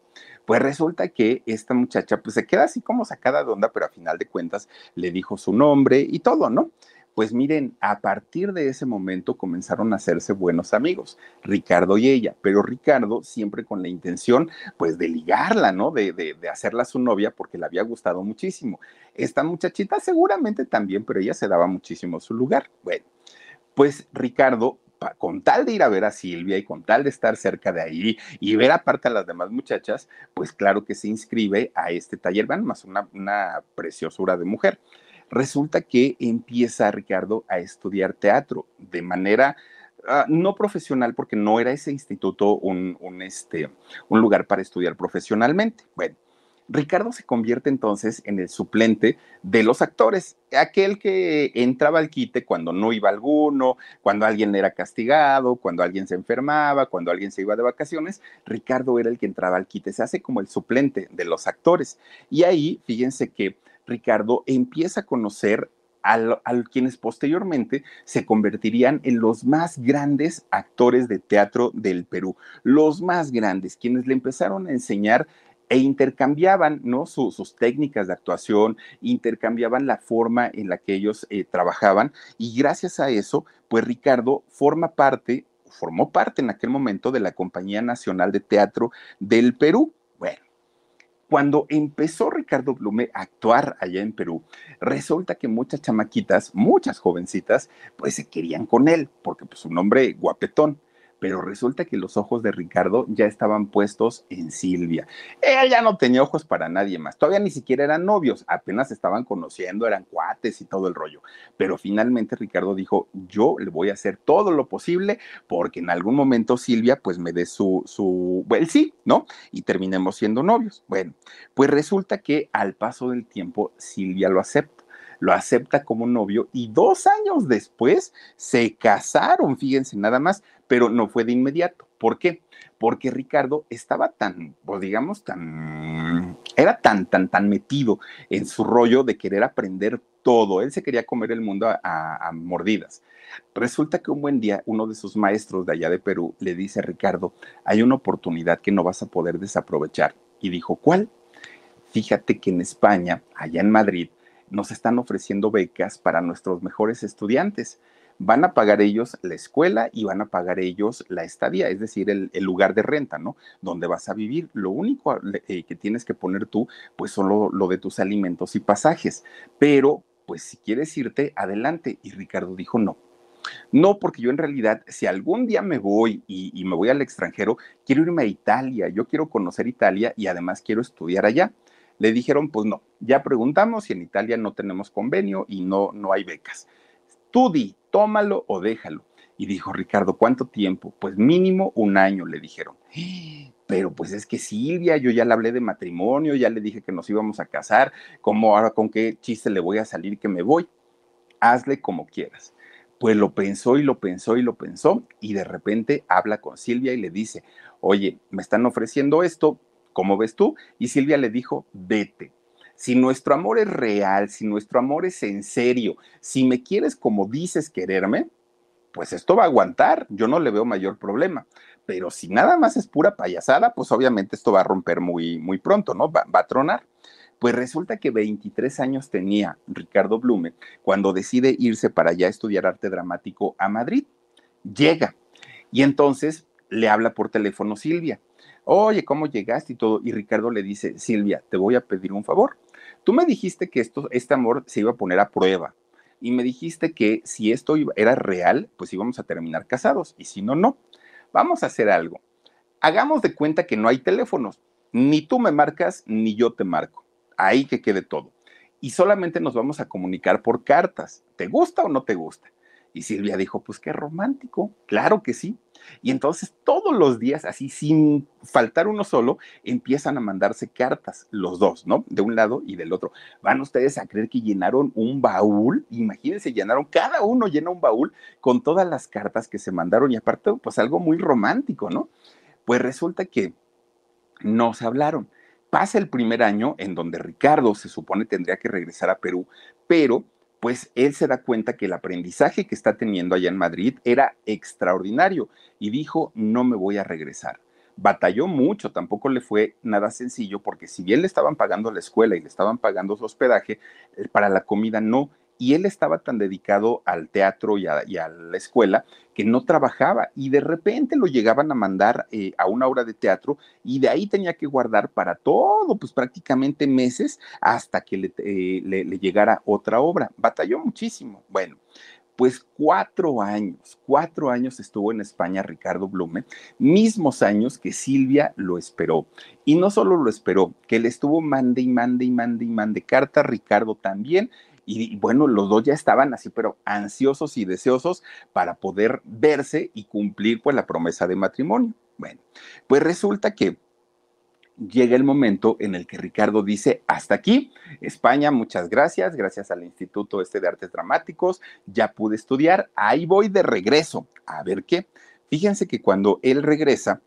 [0.45, 3.89] pues resulta que esta muchacha pues se queda así como sacada de onda, pero a
[3.89, 6.71] final de cuentas le dijo su nombre y todo, ¿no?
[7.17, 12.35] Pues miren, a partir de ese momento comenzaron a hacerse buenos amigos, Ricardo y ella,
[12.43, 15.89] pero Ricardo siempre con la intención, pues, de ligarla, ¿no?
[15.89, 18.79] De, de, de, hacerla su novia porque le había gustado muchísimo.
[19.15, 22.69] Esta muchachita seguramente también, pero ella se daba muchísimo su lugar.
[22.83, 23.05] Bueno,
[23.73, 24.77] pues Ricardo
[25.17, 27.81] con tal de ir a ver a Silvia y con tal de estar cerca de
[27.81, 32.17] ahí y ver aparte a las demás muchachas, pues claro que se inscribe a este
[32.17, 34.79] taller, van más una, una preciosura de mujer.
[35.29, 39.55] Resulta que empieza Ricardo a estudiar teatro de manera
[40.07, 43.69] Uh, no profesional porque no era ese instituto un, un, este,
[44.07, 45.83] un lugar para estudiar profesionalmente.
[45.95, 46.15] Bueno,
[46.69, 52.43] Ricardo se convierte entonces en el suplente de los actores, aquel que entraba al quite
[52.45, 57.41] cuando no iba alguno, cuando alguien era castigado, cuando alguien se enfermaba, cuando alguien se
[57.41, 61.07] iba de vacaciones, Ricardo era el que entraba al quite, se hace como el suplente
[61.11, 61.99] de los actores.
[62.29, 65.69] Y ahí, fíjense que Ricardo empieza a conocer
[66.07, 73.01] a, quienes posteriormente se convertirían en los más grandes actores de teatro del Perú, los
[73.01, 75.27] más grandes, quienes le empezaron a enseñar
[75.69, 77.05] e intercambiaban ¿no?
[77.05, 82.99] sus técnicas de actuación, intercambiaban la forma en la que ellos eh, trabajaban y gracias
[82.99, 88.31] a eso, pues Ricardo forma parte, formó parte en aquel momento de la Compañía Nacional
[88.31, 89.93] de Teatro del Perú.
[90.17, 90.39] Bueno,
[91.29, 94.43] cuando empezó Ricardo Blume a actuar allá en Perú,
[94.79, 100.13] resulta que muchas chamaquitas, muchas jovencitas, pues se querían con él, porque pues un hombre
[100.13, 100.79] guapetón
[101.19, 105.07] pero resulta que los ojos de Ricardo ya estaban puestos en Silvia.
[105.41, 109.23] Ella ya no tenía ojos para nadie más, todavía ni siquiera eran novios, apenas estaban
[109.23, 111.21] conociendo, eran cuates y todo el rollo.
[111.57, 116.15] Pero finalmente Ricardo dijo, yo le voy a hacer todo lo posible porque en algún
[116.15, 119.25] momento Silvia pues me dé su, su, el sí, ¿no?
[119.51, 120.83] Y terminemos siendo novios.
[120.87, 121.13] Bueno,
[121.53, 124.76] pues resulta que al paso del tiempo Silvia lo acepta
[125.19, 131.07] lo acepta como novio y dos años después se casaron, fíjense nada más, pero no
[131.07, 131.87] fue de inmediato.
[131.97, 132.41] ¿Por qué?
[132.77, 137.99] Porque Ricardo estaba tan, pues digamos, tan, era tan, tan, tan metido
[138.29, 140.61] en su rollo de querer aprender todo.
[140.61, 143.01] Él se quería comer el mundo a, mordidas.
[143.55, 146.79] Resulta que un buen día uno de sus maestros de allá de Perú le dice
[146.79, 147.33] a Ricardo,
[147.65, 150.15] hay una oportunidad que no vas a poder desaprovechar.
[150.39, 151.09] Y dijo, ¿cuál?
[151.91, 154.09] Fíjate que en España, allá en Madrid,
[154.49, 157.79] nos están ofreciendo becas para nuestros mejores estudiantes.
[158.19, 162.09] Van a pagar ellos la escuela y van a pagar ellos la estadía, es decir,
[162.09, 163.37] el, lugar de renta, ¿no?
[163.61, 164.49] Donde vas a vivir.
[164.53, 168.59] Lo único eh, que tienes que poner tú, pues solo lo de tus alimentos y
[168.59, 169.23] pasajes.
[169.59, 171.99] Pero, pues si quieres irte, adelante.
[172.01, 172.97] Y Ricardo dijo, no,
[173.71, 177.57] no, porque yo en realidad, si algún día me voy y, me voy al extranjero,
[177.85, 181.51] quiero irme a Italia, yo quiero conocer Italia y además quiero estudiar allá.
[181.99, 186.13] Le dijeron, pues no, ya preguntamos y en Italia no tenemos convenio y no, no
[186.13, 186.67] hay becas.
[187.31, 189.03] Tú di, tómalo o déjalo.
[189.37, 190.93] Y dijo Ricardo, ¿cuánto tiempo?
[190.99, 192.75] Pues mínimo un año, le dijeron.
[193.67, 196.91] Pero pues es que Silvia, yo ya le hablé de matrimonio, ya le dije que
[196.91, 200.41] nos íbamos a casar, ¿cómo ahora con qué chiste le voy a salir que me
[200.41, 200.67] voy?
[201.39, 202.55] Hazle como quieras.
[202.99, 206.93] Pues lo pensó y lo pensó y lo pensó y de repente habla con Silvia
[206.93, 207.43] y le dice,
[207.79, 209.59] oye, me están ofreciendo esto,
[209.97, 210.55] ¿Cómo ves tú?
[210.77, 212.31] Y Silvia le dijo, vete.
[212.75, 217.25] Si nuestro amor es real, si nuestro amor es en serio, si me quieres como
[217.25, 218.29] dices quererme,
[218.91, 221.47] pues esto va a aguantar, yo no le veo mayor problema.
[221.87, 225.57] Pero si nada más es pura payasada, pues obviamente esto va a romper muy, muy
[225.57, 226.11] pronto, ¿no?
[226.11, 226.83] Va, va a tronar.
[227.39, 232.67] Pues resulta que 23 años tenía Ricardo Blume cuando decide irse para allá a estudiar
[232.67, 234.05] arte dramático a Madrid.
[234.63, 235.15] Llega
[235.71, 238.19] y entonces le habla por teléfono Silvia
[238.67, 240.01] oye, ¿cómo llegaste y todo?
[240.03, 242.57] Y Ricardo le dice, Silvia, te voy a pedir un favor.
[243.03, 245.73] Tú me dijiste que esto, este amor se iba a poner a prueba
[246.19, 250.41] y me dijiste que si esto era real, pues íbamos a terminar casados y si
[250.41, 250.77] no, no.
[251.31, 252.19] Vamos a hacer algo.
[252.81, 254.59] Hagamos de cuenta que no hay teléfonos.
[254.91, 257.05] Ni tú me marcas, ni yo te marco.
[257.37, 258.31] Ahí que quede todo.
[258.81, 261.23] Y solamente nos vamos a comunicar por cartas.
[261.35, 262.49] ¿Te gusta o no te gusta?
[262.97, 264.71] Y Silvia dijo, pues qué romántico.
[264.87, 265.55] Claro que sí.
[266.01, 271.59] Y entonces todos los días, así sin faltar uno solo, empiezan a mandarse cartas, los
[271.59, 272.05] dos, ¿no?
[272.09, 273.11] De un lado y del otro.
[273.43, 278.13] Van ustedes a creer que llenaron un baúl, imagínense, llenaron, cada uno llena un baúl
[278.41, 282.09] con todas las cartas que se mandaron y aparte, pues algo muy romántico, ¿no?
[282.65, 283.53] Pues resulta que
[284.41, 285.29] no se hablaron.
[285.69, 289.45] Pasa el primer año en donde Ricardo se supone tendría que regresar a Perú,
[289.85, 290.23] pero
[290.59, 294.35] pues él se da cuenta que el aprendizaje que está teniendo allá en Madrid era
[294.45, 297.59] extraordinario y dijo, no me voy a regresar.
[297.95, 302.35] Batalló mucho, tampoco le fue nada sencillo porque si bien le estaban pagando la escuela
[302.35, 303.79] y le estaban pagando su hospedaje,
[304.15, 308.57] eh, para la comida no y él estaba tan dedicado al teatro y a, la
[308.57, 313.03] escuela que no trabajaba y de repente lo llegaban a mandar eh, a una obra
[313.03, 318.17] de teatro y de ahí tenía que guardar para todo, pues prácticamente meses hasta que
[318.17, 320.31] le, eh, le llegara otra obra.
[320.37, 321.43] Batalló muchísimo.
[321.49, 321.77] Bueno,
[322.37, 326.43] pues cuatro años, cuatro años estuvo en España Ricardo Blume,
[326.77, 329.25] mismos años que Silvia lo esperó.
[329.65, 333.01] Y no solo lo esperó, que le estuvo mande y mande y mande y mande
[333.01, 334.51] carta, Ricardo también,
[334.89, 338.23] y, bueno, los dos ya estaban así, pero ansiosos y deseosos
[338.53, 341.93] para poder verse y cumplir pues la promesa de matrimonio.
[342.17, 342.39] Bueno,
[342.87, 343.75] pues resulta que
[344.77, 349.83] llega el momento en el que Ricardo dice, hasta aquí, España, muchas gracias, gracias al
[349.83, 355.05] Instituto Este de Artes Dramáticos, ya pude estudiar, ahí voy de regreso, a ver qué.
[355.49, 357.21] Fíjense que cuando él regresa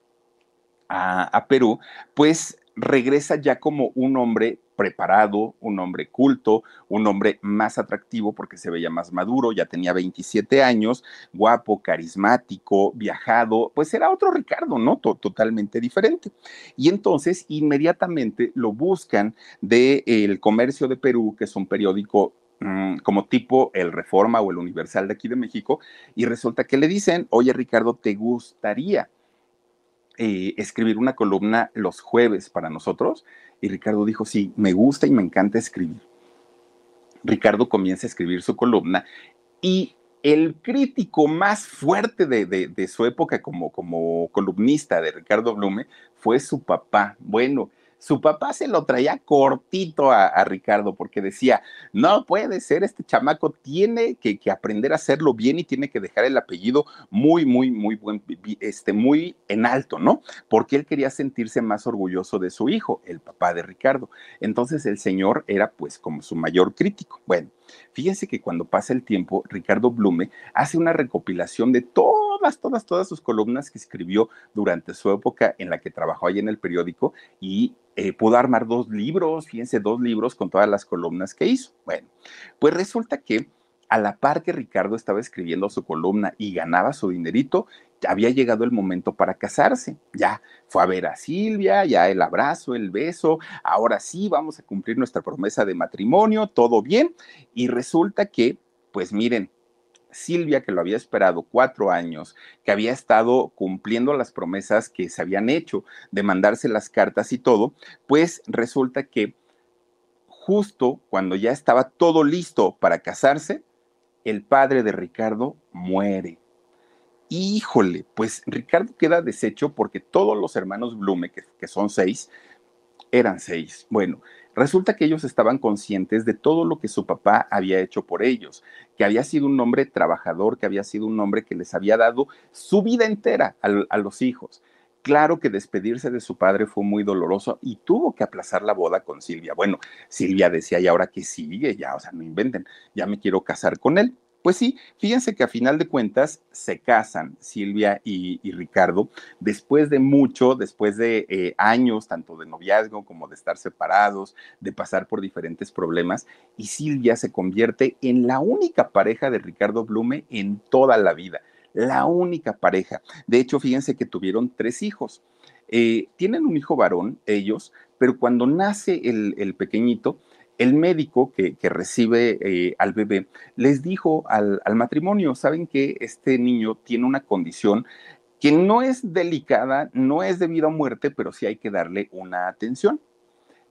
[0.88, 1.78] a, a Perú,
[2.14, 8.56] pues regresa ya como un hombre preparado, un hombre culto, un hombre más atractivo porque
[8.56, 14.78] se veía más maduro, ya tenía 27 años, guapo, carismático, viajado, pues era otro Ricardo,
[14.78, 14.96] ¿no?
[14.96, 16.32] totalmente diferente.
[16.78, 23.00] Y entonces inmediatamente lo buscan de El Comercio de Perú, que es un periódico mm,
[23.02, 25.80] como tipo el Reforma o el Universal de aquí de México,
[26.14, 29.10] y resulta que le dicen, oye Ricardo, ¿te gustaría
[30.16, 33.26] eh, escribir una columna los jueves para nosotros?
[33.60, 36.00] Y Ricardo dijo, sí, me gusta y me encanta escribir.
[37.22, 39.04] Ricardo comienza a escribir su columna
[39.60, 46.40] y el crítico más fuerte de, su época como, como columnista de Ricardo Blume fue
[46.40, 47.16] su papá.
[47.18, 53.04] Bueno, su papá se lo traía cortito a, Ricardo porque decía, no puede ser, este
[53.04, 57.70] chamaco tiene que, aprender a hacerlo bien y tiene que dejar el apellido muy, muy,
[57.70, 58.22] muy buen,
[58.58, 60.22] este, muy en alto, ¿no?
[60.48, 64.10] Porque él quería sentirse más orgulloso de su hijo, el papá de Ricardo.
[64.40, 67.20] Entonces el señor era pues como su mayor crítico.
[67.26, 67.50] Bueno,
[67.92, 73.08] fíjense que cuando pasa el tiempo, Ricardo Blume hace una recopilación de todas, todas, todas
[73.08, 77.12] sus columnas que escribió durante su época en la que trabajó ahí en el periódico
[77.40, 81.72] y eh, pudo armar dos libros, fíjense, dos libros con todas las columnas que hizo.
[81.84, 82.08] Bueno,
[82.58, 83.48] pues resulta que
[83.88, 87.66] a la par que Ricardo estaba escribiendo su columna y ganaba su dinerito,
[88.08, 89.96] había llegado el momento para casarse.
[90.14, 94.62] Ya fue a ver a Silvia, ya el abrazo, el beso, ahora sí vamos a
[94.62, 97.14] cumplir nuestra promesa de matrimonio, todo bien.
[97.52, 98.58] Y resulta que,
[98.92, 99.50] pues miren,
[100.12, 105.22] Silvia, que lo había esperado cuatro años, que había estado cumpliendo las promesas que se
[105.22, 107.74] habían hecho de mandarse las cartas y todo,
[108.06, 109.34] pues resulta que
[110.26, 113.62] justo cuando ya estaba todo listo para casarse,
[114.24, 116.38] el padre de Ricardo muere.
[117.28, 122.28] Híjole, pues Ricardo queda deshecho porque todos los hermanos Blume, que, son seis,
[123.12, 123.86] eran seis.
[123.88, 124.20] Bueno,
[124.54, 128.64] Resulta que ellos estaban conscientes de todo lo que su papá había hecho por ellos,
[128.96, 132.26] que había sido un hombre trabajador, que había sido un hombre que les había dado
[132.50, 134.62] su vida entera a, los hijos.
[135.02, 139.00] Claro que despedirse de su padre fue muy doloroso y tuvo que aplazar la boda
[139.04, 139.54] con Silvia.
[139.54, 141.76] Bueno, Silvia decía, ¿y ahora qué sigue?
[141.76, 144.14] Ya, o sea, no inventen, ya me quiero casar con él.
[144.42, 149.98] Pues sí, fíjense que a final de cuentas se casan Silvia y, Ricardo después de
[149.98, 155.20] mucho, después de eh, años tanto de noviazgo como de estar separados, de pasar por
[155.20, 156.26] diferentes problemas,
[156.56, 161.42] y Silvia se convierte en la única pareja de Ricardo Blume en toda la vida,
[161.74, 163.02] la única pareja.
[163.26, 165.22] De hecho, fíjense que tuvieron tres hijos.
[165.68, 170.18] Eh, tienen un hijo varón, ellos, pero cuando nace el pequeñito,
[170.60, 176.74] el médico que, recibe eh, al bebé les dijo al, matrimonio, saben que este niño
[176.74, 177.86] tiene una condición
[178.38, 182.46] que no es delicada, no es debido a muerte, pero sí hay que darle una
[182.46, 183.00] atención.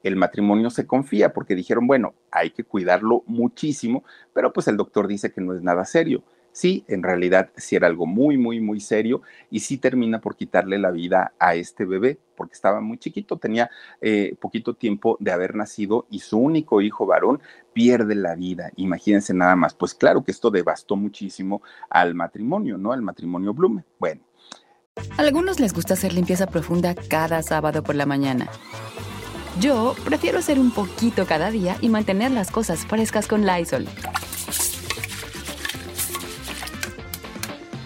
[0.01, 5.07] El matrimonio se confía porque dijeron, bueno, hay que cuidarlo muchísimo, pero pues el doctor
[5.07, 8.79] dice que no es nada serio sí, en realidad sí era algo muy, muy, muy
[8.79, 13.37] serio y sí termina por quitarle la vida a este bebé porque estaba muy chiquito,
[13.37, 17.41] tenía eh, poquito tiempo de haber nacido y su único hijo varón
[17.73, 18.71] pierde la vida.
[18.77, 19.73] Imagínense nada más.
[19.73, 22.93] Pues claro que esto devastó muchísimo al matrimonio, ¿no?
[22.93, 23.83] Al matrimonio Blume.
[23.99, 24.21] Bueno.
[25.17, 28.49] A algunos les gusta hacer limpieza profunda cada sábado por la mañana.
[29.59, 33.85] Yo prefiero hacer un poquito cada día y mantener las cosas frescas con Lysol.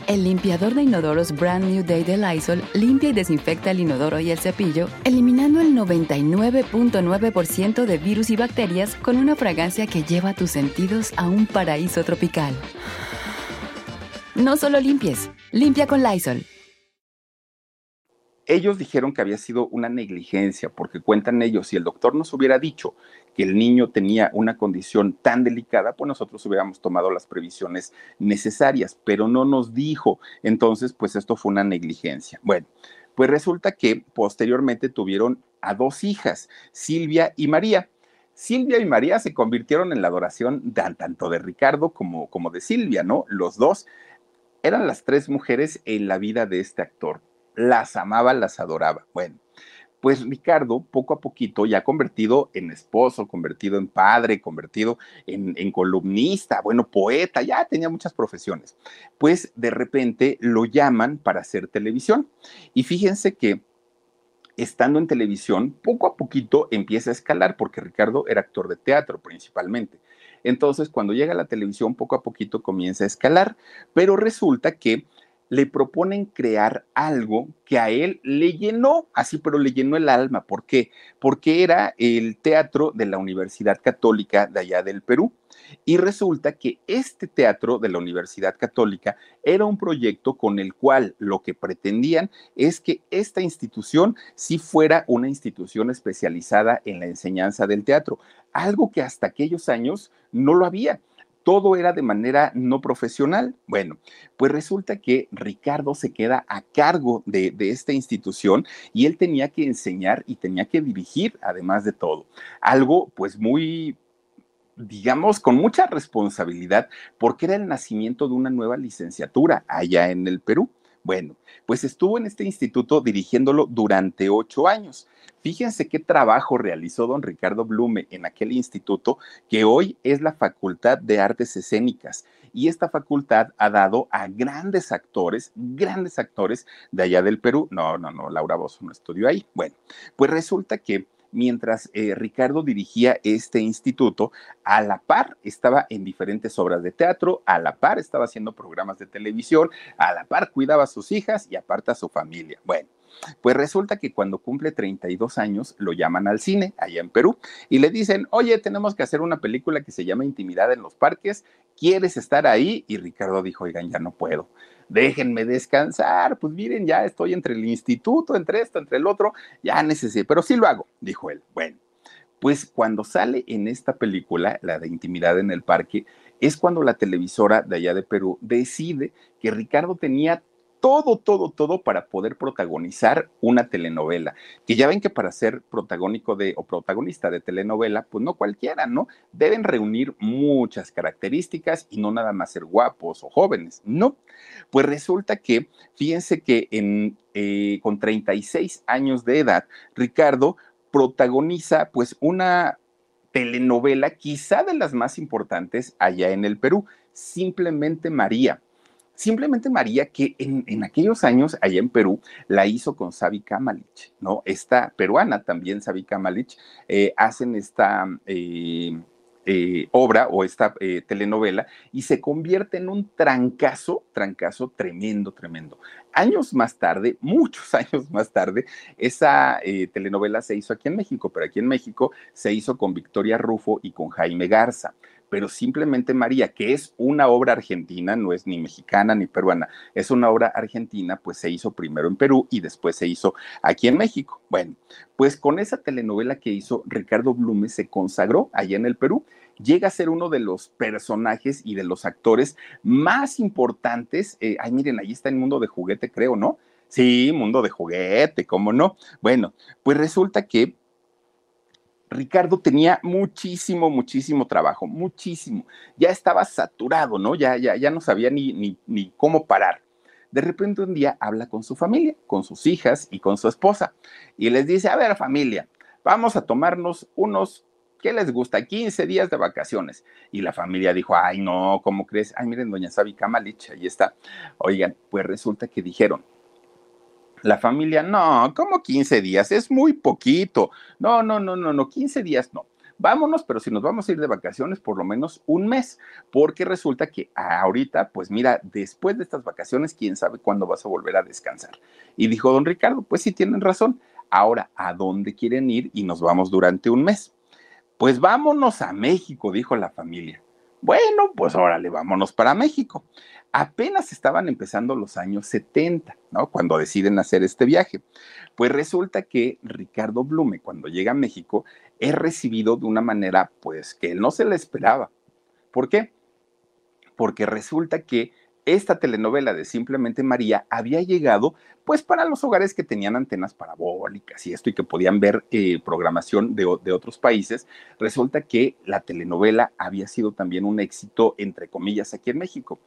[0.08, 4.32] El limpiador de inodoros Brand New Day de Lysol limpia y desinfecta el inodoro y
[4.32, 10.52] el cepillo, eliminando el 99.9% de virus y bacterias con una fragancia que lleva tus
[10.52, 12.54] sentidos a un paraíso tropical.
[14.36, 16.44] No solo limpies, limpia con Lysol.
[18.46, 22.60] Ellos dijeron que había sido una negligencia, porque cuentan ellos, si el doctor nos hubiera
[22.60, 22.94] dicho
[23.36, 28.98] que el niño tenía una condición tan delicada, pues nosotros hubiéramos tomado las previsiones necesarias,
[29.04, 30.20] pero no nos dijo.
[30.44, 32.40] Entonces, pues esto fue una negligencia.
[32.44, 32.68] Bueno,
[33.16, 37.90] pues resulta que posteriormente tuvieron a dos hijas, Silvia y María.
[38.34, 43.04] Silvia y María se convirtieron en la adoración tanto de Ricardo como, como de Silvia,
[43.04, 43.26] ¿no?
[43.28, 43.86] Los dos
[44.64, 47.22] eran las tres mujeres en la vida de este actor.
[47.56, 49.06] Las amaba, las adoraba.
[49.14, 49.36] Bueno,
[50.04, 56.60] pues Ricardo, poco a poquito, ya convertido en esposo, convertido en padre, convertido en, columnista,
[56.62, 58.76] bueno, poeta, ya tenía muchas profesiones,
[59.18, 62.28] pues de repente lo llaman para hacer televisión.
[62.74, 63.62] Y fíjense que
[64.58, 69.22] estando en televisión, poco a poquito empieza a escalar, porque Ricardo era actor de teatro
[69.22, 70.02] principalmente.
[70.44, 73.56] Entonces, cuando llega a la televisión, poco a poquito comienza a escalar,
[73.94, 75.06] pero resulta que
[75.54, 80.46] le proponen crear algo que a él le llenó, así, pero le llenó el alma.
[80.46, 80.90] ¿Por qué?
[81.20, 85.32] Porque era el teatro de la Universidad Católica de allá del Perú.
[85.86, 91.14] Y resulta que este teatro de la Universidad Católica era un proyecto con el cual
[91.20, 97.68] lo que pretendían es que esta institución sí fuera una institución especializada en la enseñanza
[97.68, 98.18] del teatro,
[98.54, 101.00] algo que hasta aquellos años no lo había
[101.44, 103.56] todo era de manera no profesional.
[103.68, 103.98] Bueno,
[104.38, 109.66] pues resulta que Ricardo se queda a cargo de, esta institución y él tenía que
[109.66, 112.26] enseñar y tenía que dirigir, además de todo.
[112.62, 113.98] Algo pues muy
[114.76, 116.90] digamos, con mucha responsabilidad,
[117.20, 120.68] porque era el nacimiento de una nueva licenciatura allá en el Perú.
[121.06, 121.36] Bueno,
[121.66, 125.06] pues estuvo en este instituto dirigiéndolo durante ocho años.
[125.42, 129.18] Fíjense qué trabajo realizó don Ricardo Blume en aquel instituto
[129.50, 132.24] que hoy es la Facultad de Artes Escénicas.
[132.54, 137.68] Y esta facultad ha dado a grandes actores, grandes actores de allá del Perú.
[137.70, 139.46] No, no, no, Laura Bozo no estudió ahí.
[139.54, 139.76] Bueno,
[140.16, 144.32] pues resulta que mientras eh, Ricardo dirigía este instituto,
[144.64, 148.98] a la par estaba en diferentes obras de teatro, a la par estaba haciendo programas
[149.00, 152.60] de televisión, a la par cuidaba a sus hijas y aparte a su familia.
[152.64, 152.88] Bueno.
[153.42, 157.38] Pues resulta que cuando cumple 32 años lo llaman al cine allá en Perú
[157.70, 160.96] y le dicen, oye, tenemos que hacer una película que se llama Intimidad en los
[160.96, 161.46] Parques,
[161.78, 162.86] ¿quieres estar ahí?
[162.88, 164.50] Y Ricardo dijo, oigan, ya no puedo
[164.90, 169.34] déjenme descansar, pues miren, ya estoy entre el instituto, entre esto, entre el otro,
[169.64, 171.42] ya necesito, pero sí lo hago, dijo él.
[171.54, 171.78] Bueno,
[172.40, 176.06] pues cuando sale en esta película, la de Intimidad en el Parque,
[176.42, 180.44] es cuando la televisora de allá de Perú decide que Ricardo tenía
[180.84, 184.36] todo, todo, todo para poder protagonizar una telenovela.
[184.68, 188.86] Que ya ven que para ser protagónico de o protagonista de telenovela, pues no cualquiera,
[188.86, 189.08] ¿no?
[189.32, 194.18] Deben reunir muchas características y no nada más ser guapos o jóvenes, no.
[194.72, 196.68] Pues resulta que, fíjense que
[197.34, 199.64] eh, con 36 años de edad,
[199.96, 200.58] Ricardo
[200.92, 202.78] protagoniza pues una
[203.32, 208.60] telenovela quizá de las más importantes allá en el Perú, simplemente María
[209.24, 212.20] Simplemente María, que en, aquellos años allá en Perú
[212.50, 214.44] la hizo con Sabi Kamalich, ¿no?
[214.44, 216.58] Esta peruana también, Sabi Kamalich,
[216.90, 219.00] eh, hacen esta eh,
[219.46, 220.74] eh, obra o esta
[221.08, 225.80] telenovela y se convierte en un trancazo, trancazo tremendo, tremendo.
[226.12, 228.66] Años más tarde, muchos años más tarde,
[228.98, 229.62] esa
[229.94, 233.80] telenovela se hizo aquí en México, pero aquí en México se hizo con Victoria Rufo
[233.84, 234.94] y con Jaime Garza
[235.34, 240.12] pero simplemente María, que es una obra argentina, no es ni mexicana ni peruana, es
[240.12, 243.98] una obra argentina, pues se hizo primero en Perú y después se hizo aquí en
[243.98, 244.42] México.
[244.48, 244.76] Bueno,
[245.16, 249.26] pues con esa telenovela que hizo Ricardo Blume se consagró allá en el Perú
[249.58, 254.38] llega a ser uno de los personajes y de los actores más importantes.
[254.40, 256.60] Eh, ay, miren, ahí está el mundo de juguete, creo, ¿no?
[256.90, 258.98] Sí, mundo de juguete, ¿cómo no?
[259.20, 260.76] Bueno, pues resulta que
[262.14, 265.66] Ricardo tenía muchísimo, muchísimo trabajo, muchísimo.
[265.98, 267.36] Ya estaba saturado, ¿no?
[267.36, 269.82] Ya, ya, ya no sabía ni, ni, cómo parar.
[270.32, 273.94] De repente un día habla con su familia, con sus hijas y con su esposa,
[274.38, 275.68] y les dice, a ver familia,
[276.04, 277.66] vamos a tomarnos unos,
[278.02, 278.66] ¿qué les gusta?
[278.66, 280.04] 15 días de vacaciones.
[280.32, 282.34] Y la familia dijo, ay no, ¿cómo crees?
[282.36, 284.16] Ay, miren, doña Sabi Kamalich, ahí está.
[284.58, 286.26] Oigan, pues resulta que dijeron,
[287.44, 290.72] la familia, no, como 15 días, es muy poquito.
[291.00, 292.66] No, no, no, no, no, 15 días no.
[292.98, 296.00] Vámonos, pero si nos vamos a ir de vacaciones, por lo menos un mes,
[296.32, 300.90] porque resulta que ahorita, pues mira, después de estas vacaciones, quién sabe cuándo vas a
[300.90, 301.72] volver a descansar.
[302.16, 304.00] Y dijo don Ricardo, pues sí tienen razón.
[304.30, 305.92] Ahora, ¿a dónde quieren ir?
[305.94, 307.34] Y nos vamos durante un mes.
[307.98, 310.42] Pues vámonos a México, dijo la familia.
[310.84, 313.04] Bueno, pues órale, vámonos para México
[313.54, 316.48] apenas estaban empezando los años 70, ¿no?
[316.48, 318.02] Cuando deciden hacer este viaje.
[318.56, 321.64] Pues resulta que Ricardo Blume, cuando llega a México,
[322.00, 325.12] es recibido de una manera, pues, que no se le esperaba.
[325.72, 326.12] ¿Por qué?
[327.16, 328.32] Porque resulta que
[328.66, 331.56] esta telenovela de Simplemente María había llegado
[331.86, 335.80] pues para los hogares que tenían antenas parabólicas y esto y que podían ver eh,
[335.84, 337.68] programación de, de, otros países,
[338.00, 342.80] resulta que la telenovela había sido también un éxito, entre comillas, aquí en México.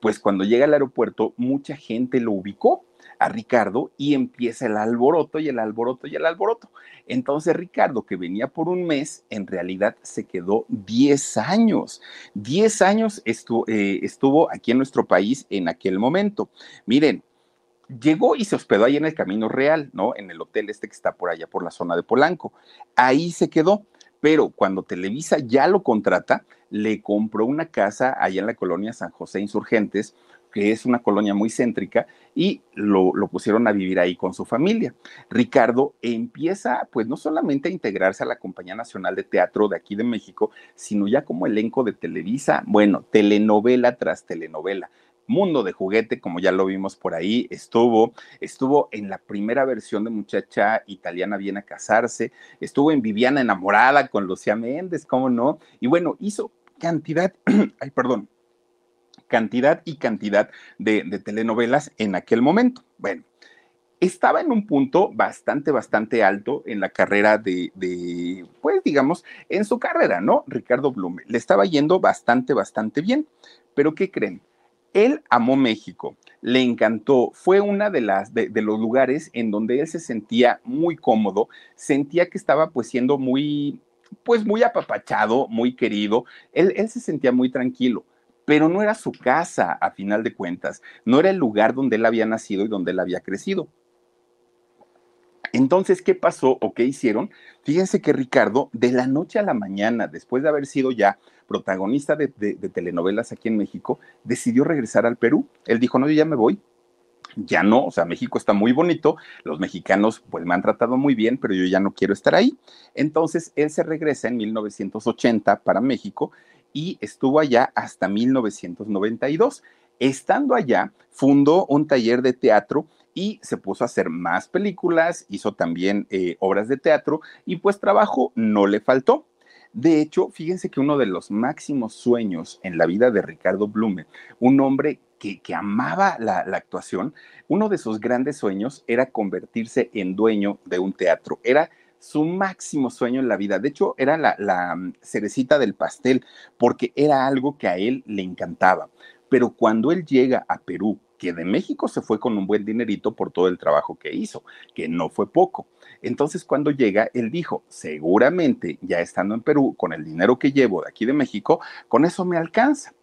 [0.00, 2.84] Pues cuando llega al aeropuerto, mucha gente lo ubicó
[3.22, 6.70] a Ricardo y empieza el alboroto y el alboroto y el alboroto.
[7.06, 12.02] Entonces Ricardo, que venía por un mes, en realidad se quedó 10 años.
[12.34, 16.50] 10 años estuvo, eh, estuvo aquí en nuestro país en aquel momento.
[16.84, 17.22] Miren,
[18.00, 20.14] llegó y se hospedó ahí en el Camino Real, ¿no?
[20.16, 22.52] En el hotel este que está por allá, por la zona de Polanco.
[22.96, 23.86] Ahí se quedó,
[24.20, 29.10] pero cuando Televisa ya lo contrata, le compró una casa allá en la colonia San
[29.10, 30.14] José Insurgentes
[30.52, 34.44] que es una colonia muy céntrica, y lo, lo, pusieron a vivir ahí con su
[34.44, 34.94] familia.
[35.30, 39.96] Ricardo empieza, pues, no solamente a integrarse a la Compañía Nacional de Teatro de aquí
[39.96, 44.90] de México, sino ya como elenco de Televisa, bueno, telenovela tras telenovela.
[45.26, 50.04] Mundo de Juguete, como ya lo vimos por ahí, estuvo, estuvo en la primera versión
[50.04, 55.58] de Muchacha Italiana Viene a Casarse, estuvo en Viviana Enamorada con Lucía Méndez, ¿cómo no?
[55.80, 57.32] Y bueno, hizo cantidad,
[57.80, 58.28] ay, perdón,
[59.32, 62.84] cantidad y cantidad de, telenovelas en aquel momento.
[62.98, 63.22] Bueno,
[63.98, 69.64] estaba en un punto bastante, bastante alto en la carrera de, de, pues digamos, en
[69.64, 70.44] su carrera, ¿no?
[70.46, 71.22] Ricardo Blume.
[71.28, 73.26] Le estaba yendo bastante, bastante bien.
[73.74, 74.42] Pero ¿qué creen?
[74.92, 79.88] Él amó México, le encantó, fue una de las de, los lugares en donde él
[79.88, 83.80] se sentía muy cómodo, sentía que estaba pues siendo muy,
[84.24, 88.04] pues muy apapachado, muy querido, él se sentía muy tranquilo
[88.44, 92.06] pero no era su casa a final de cuentas, no era el lugar donde él
[92.06, 93.68] había nacido y donde él había crecido.
[95.52, 97.30] Entonces, ¿qué pasó o qué hicieron?
[97.62, 102.16] Fíjense que Ricardo, de la noche a la mañana, después de haber sido ya protagonista
[102.16, 105.46] de, telenovelas aquí en México, decidió regresar al Perú.
[105.66, 106.58] Él dijo, no, yo ya me voy.
[107.36, 111.14] Ya no, o sea, México está muy bonito, los mexicanos pues me han tratado muy
[111.14, 112.58] bien, pero yo ya no quiero estar ahí.
[112.94, 116.32] Entonces, él se regresa en 1980 para México
[116.72, 119.62] y estuvo allá hasta 1992.
[119.98, 125.52] Estando allá, fundó un taller de teatro y se puso a hacer más películas, hizo
[125.52, 129.26] también eh, obras de teatro y pues trabajo no le faltó.
[129.72, 134.06] De hecho, fíjense que uno de los máximos sueños en la vida de Ricardo Blume,
[134.38, 137.14] un hombre que, que amaba la, la, actuación,
[137.48, 141.38] uno de sus grandes sueños era convertirse en dueño de un teatro.
[141.42, 141.70] Era
[142.02, 143.60] su máximo sueño en la vida.
[143.60, 146.24] De hecho, era la, mm, cerecita del pastel,
[146.58, 148.90] porque era algo que a él le encantaba.
[149.28, 153.14] Pero cuando él llega a Perú, que de México se fue con un buen dinerito
[153.14, 154.42] por todo el trabajo que hizo,
[154.74, 155.68] que no fue poco.
[156.02, 160.82] Entonces cuando llega, él dijo, seguramente ya estando en Perú, con el dinero que llevo
[160.82, 162.94] de aquí de México, con eso me alcanza.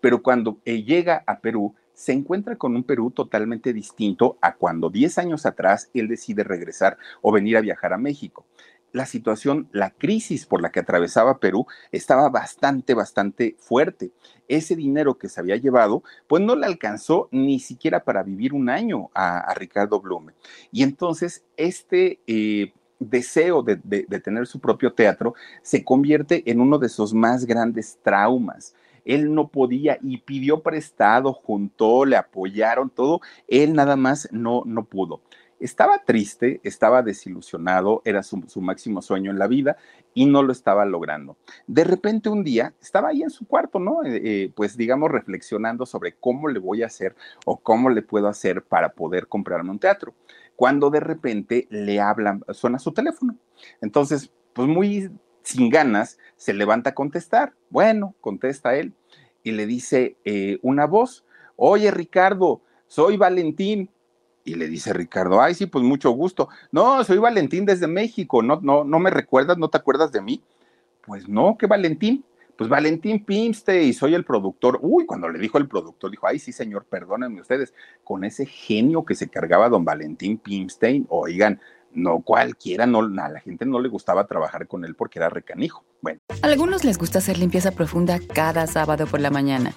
[0.00, 4.88] Pero cuando él llega a Perú, se encuentra con un Perú totalmente distinto a cuando
[4.88, 8.46] 10 años atrás él decide regresar o venir a viajar a México
[8.92, 14.12] la situación, la crisis por la que atravesaba Perú estaba bastante, bastante fuerte.
[14.46, 18.70] Ese dinero que se había llevado, pues no le alcanzó ni siquiera para vivir un
[18.70, 20.32] año a, Ricardo Blume.
[20.70, 22.20] Y entonces este...
[22.26, 27.14] Eh, deseo de, de, de tener su propio teatro se convierte en uno de sus
[27.14, 28.74] más grandes traumas
[29.08, 34.84] él no podía y pidió prestado, juntó, le apoyaron, todo, él nada más no, no
[34.84, 35.22] pudo.
[35.58, 39.76] Estaba triste, estaba desilusionado, era su, su, máximo sueño en la vida
[40.14, 41.36] y no lo estaba logrando.
[41.66, 44.04] De repente un día estaba ahí en su cuarto, ¿no?
[44.04, 48.28] Eh, eh, pues digamos reflexionando sobre cómo le voy a hacer o cómo le puedo
[48.28, 50.14] hacer para poder comprarme un teatro.
[50.54, 53.34] Cuando de repente le hablan, suena su teléfono.
[53.80, 55.10] Entonces, pues muy
[55.42, 57.54] sin ganas, se levanta a contestar.
[57.70, 58.94] Bueno, contesta él
[59.42, 61.24] y le dice eh, una voz,
[61.56, 63.90] oye Ricardo, soy Valentín.
[64.44, 66.48] Y le dice Ricardo, ay, sí, pues mucho gusto.
[66.72, 70.42] No, soy Valentín desde México, no, no, no me recuerdas, no te acuerdas de mí.
[71.04, 72.24] Pues no, ¿qué Valentín?
[72.56, 74.78] Pues Valentín Pimste y soy el productor.
[74.82, 79.04] Uy, cuando le dijo el productor, dijo, ay, sí, señor, perdónenme ustedes, con ese genio
[79.04, 81.60] que se cargaba don Valentín Pimstein, oigan,
[81.92, 85.84] no cualquiera, no, a la gente no le gustaba trabajar con él porque era recanijo.
[86.00, 86.20] Bueno.
[86.42, 89.72] Algunos les gusta hacer limpieza profunda cada sábado por la mañana.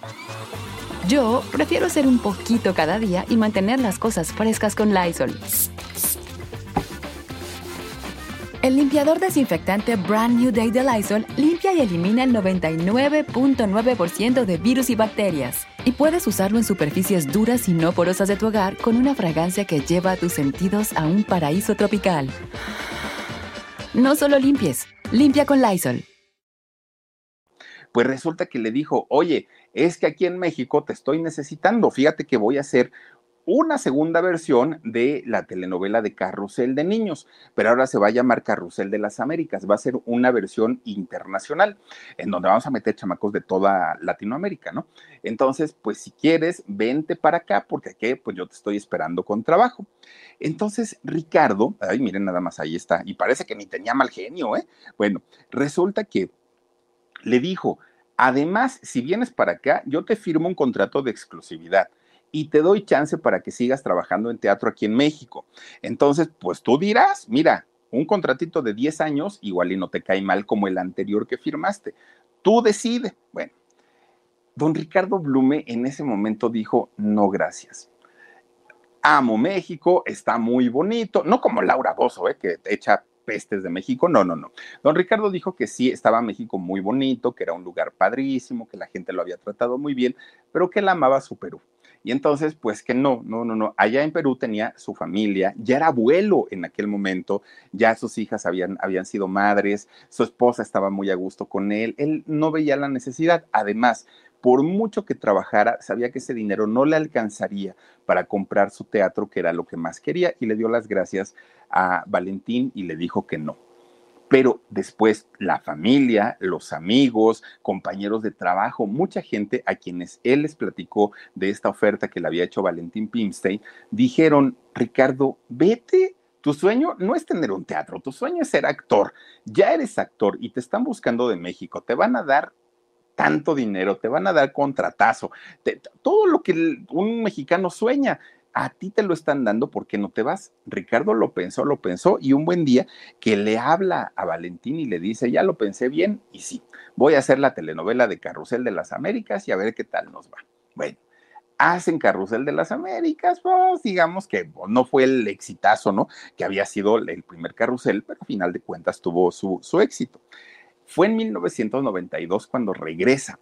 [1.08, 5.38] Yo prefiero hacer un poquito cada día y mantener las cosas frescas con Lysol.
[8.62, 14.92] El limpiador desinfectante Brand New Day de Lysol limpia y elimina el 99.9% de virus
[14.92, 15.66] y bacterias.
[15.84, 19.66] Y puedes usarlo en superficies duras y no porosas de tu hogar con una fragancia
[19.66, 22.30] que lleva a tus sentidos a un paraíso tropical.
[23.96, 26.04] No solo limpies, limpia con Lysol.
[27.92, 32.26] Pues resulta que le dijo, oye, es que aquí en México te estoy necesitando, fíjate
[32.26, 32.92] que voy a hacer
[33.46, 38.12] una segunda versión de la telenovela de Carrusel de Niños, pero ahora se va a
[38.12, 41.78] llamar Carrusel de las Américas, va a ser una versión internacional,
[42.18, 44.88] en donde vamos a meter chamacos de toda Latinoamérica, ¿no?
[45.24, 49.44] Entonces, pues si quieres, vente para acá, porque aquí, pues yo te estoy esperando con
[49.44, 49.86] trabajo.
[50.40, 54.56] Entonces, Ricardo, ay, miren nada más, ahí está, y parece que ni tenía mal genio,
[54.56, 54.68] ¿eh?
[54.98, 55.22] Bueno,
[55.52, 56.30] resulta que
[57.24, 57.80] le dijo,
[58.18, 61.88] además, si vienes para acá, yo te firmo un contrato de exclusividad
[62.32, 65.46] y te doy chance para que sigas trabajando en teatro aquí en México.
[65.82, 70.22] Entonces, pues tú dirás, mira, un contratito de 10 años igual y no te cae
[70.22, 71.94] mal como el anterior que firmaste.
[72.42, 73.16] Tú decide.
[73.34, 73.52] Bueno,
[74.56, 77.90] don Ricardo Blume en ese momento dijo, no, gracias.
[79.04, 82.38] Amo México, está muy bonito, no como Laura Bozo, ¿eh?
[82.40, 84.52] que echa pestes de México, no, no, no.
[84.84, 88.78] Don Ricardo dijo que sí, estaba México muy bonito, que era un lugar padrísimo, que
[88.78, 90.16] la gente lo había tratado muy bien,
[90.52, 91.62] pero que él amaba su Perú.
[92.04, 93.74] Y entonces, pues que no, no, no, no.
[93.78, 98.46] Allá en Perú tenía su familia, ya era abuelo en aquel momento, ya sus hijas
[98.46, 102.76] habían, habían sido madres, su esposa estaba muy a gusto con él, él no veía
[102.76, 103.46] la necesidad.
[103.52, 104.08] Además,
[104.42, 107.76] por mucho que trabajara, sabía que ese dinero no le alcanzaría
[108.06, 111.36] para comprar su teatro, que era lo que más quería, y le dio las gracias
[111.70, 113.71] a Valentín y le dijo que no
[114.32, 120.56] pero después la familia, los amigos, compañeros de trabajo, mucha gente a quienes él les
[120.56, 123.62] platicó de esta oferta que le había hecho Valentín Pimstein,
[123.92, 126.16] dijeron, Ricardo, vete.
[126.40, 129.14] Tu sueño no es tener un teatro, tu sueño es ser actor.
[129.44, 132.54] Ya eres actor y te están buscando de México, te van a dar
[133.16, 135.30] tanto dinero, te van a dar contratazo,
[136.02, 138.18] todo lo que un mexicano sueña
[138.54, 140.54] a ti te lo están dando porque no te vas.
[140.66, 142.88] Ricardo lo pensó, lo pensó y un buen día
[143.20, 146.62] que le habla a Valentín y le dice, ya lo pensé bien y sí,
[146.96, 150.12] voy a hacer la telenovela de Carrusel de las Américas y a ver qué tal
[150.12, 150.38] nos va.
[150.76, 150.98] Bueno,
[151.58, 156.08] hacen Carrusel de las Américas, pues digamos que no fue el exitazo, ¿no?
[156.36, 160.20] Que había sido el primer carrusel, pero al final de cuentas tuvo su, su éxito.
[160.86, 163.40] Fue en 1992 cuando regresa.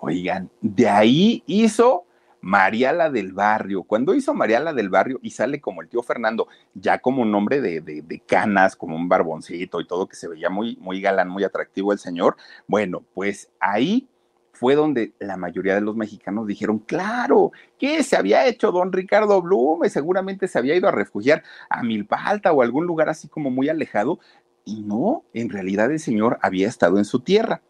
[0.00, 2.05] Oigan, de ahí hizo
[2.46, 3.82] Mariala del Barrio.
[3.82, 7.60] Cuando hizo Mariala del Barrio y sale como el tío Fernando, ya como un hombre
[7.60, 11.42] de, de, canas, como un barboncito y todo, que se veía muy, muy galán, muy
[11.42, 12.36] atractivo el señor,
[12.68, 14.08] bueno, pues ahí
[14.52, 19.42] fue donde la mayoría de los mexicanos dijeron, claro, que se había hecho don Ricardo
[19.42, 23.68] Blume, seguramente se había ido a refugiar a Milpalta o algún lugar así como muy
[23.68, 24.20] alejado,
[24.64, 27.60] y no, en realidad el señor había estado en su tierra.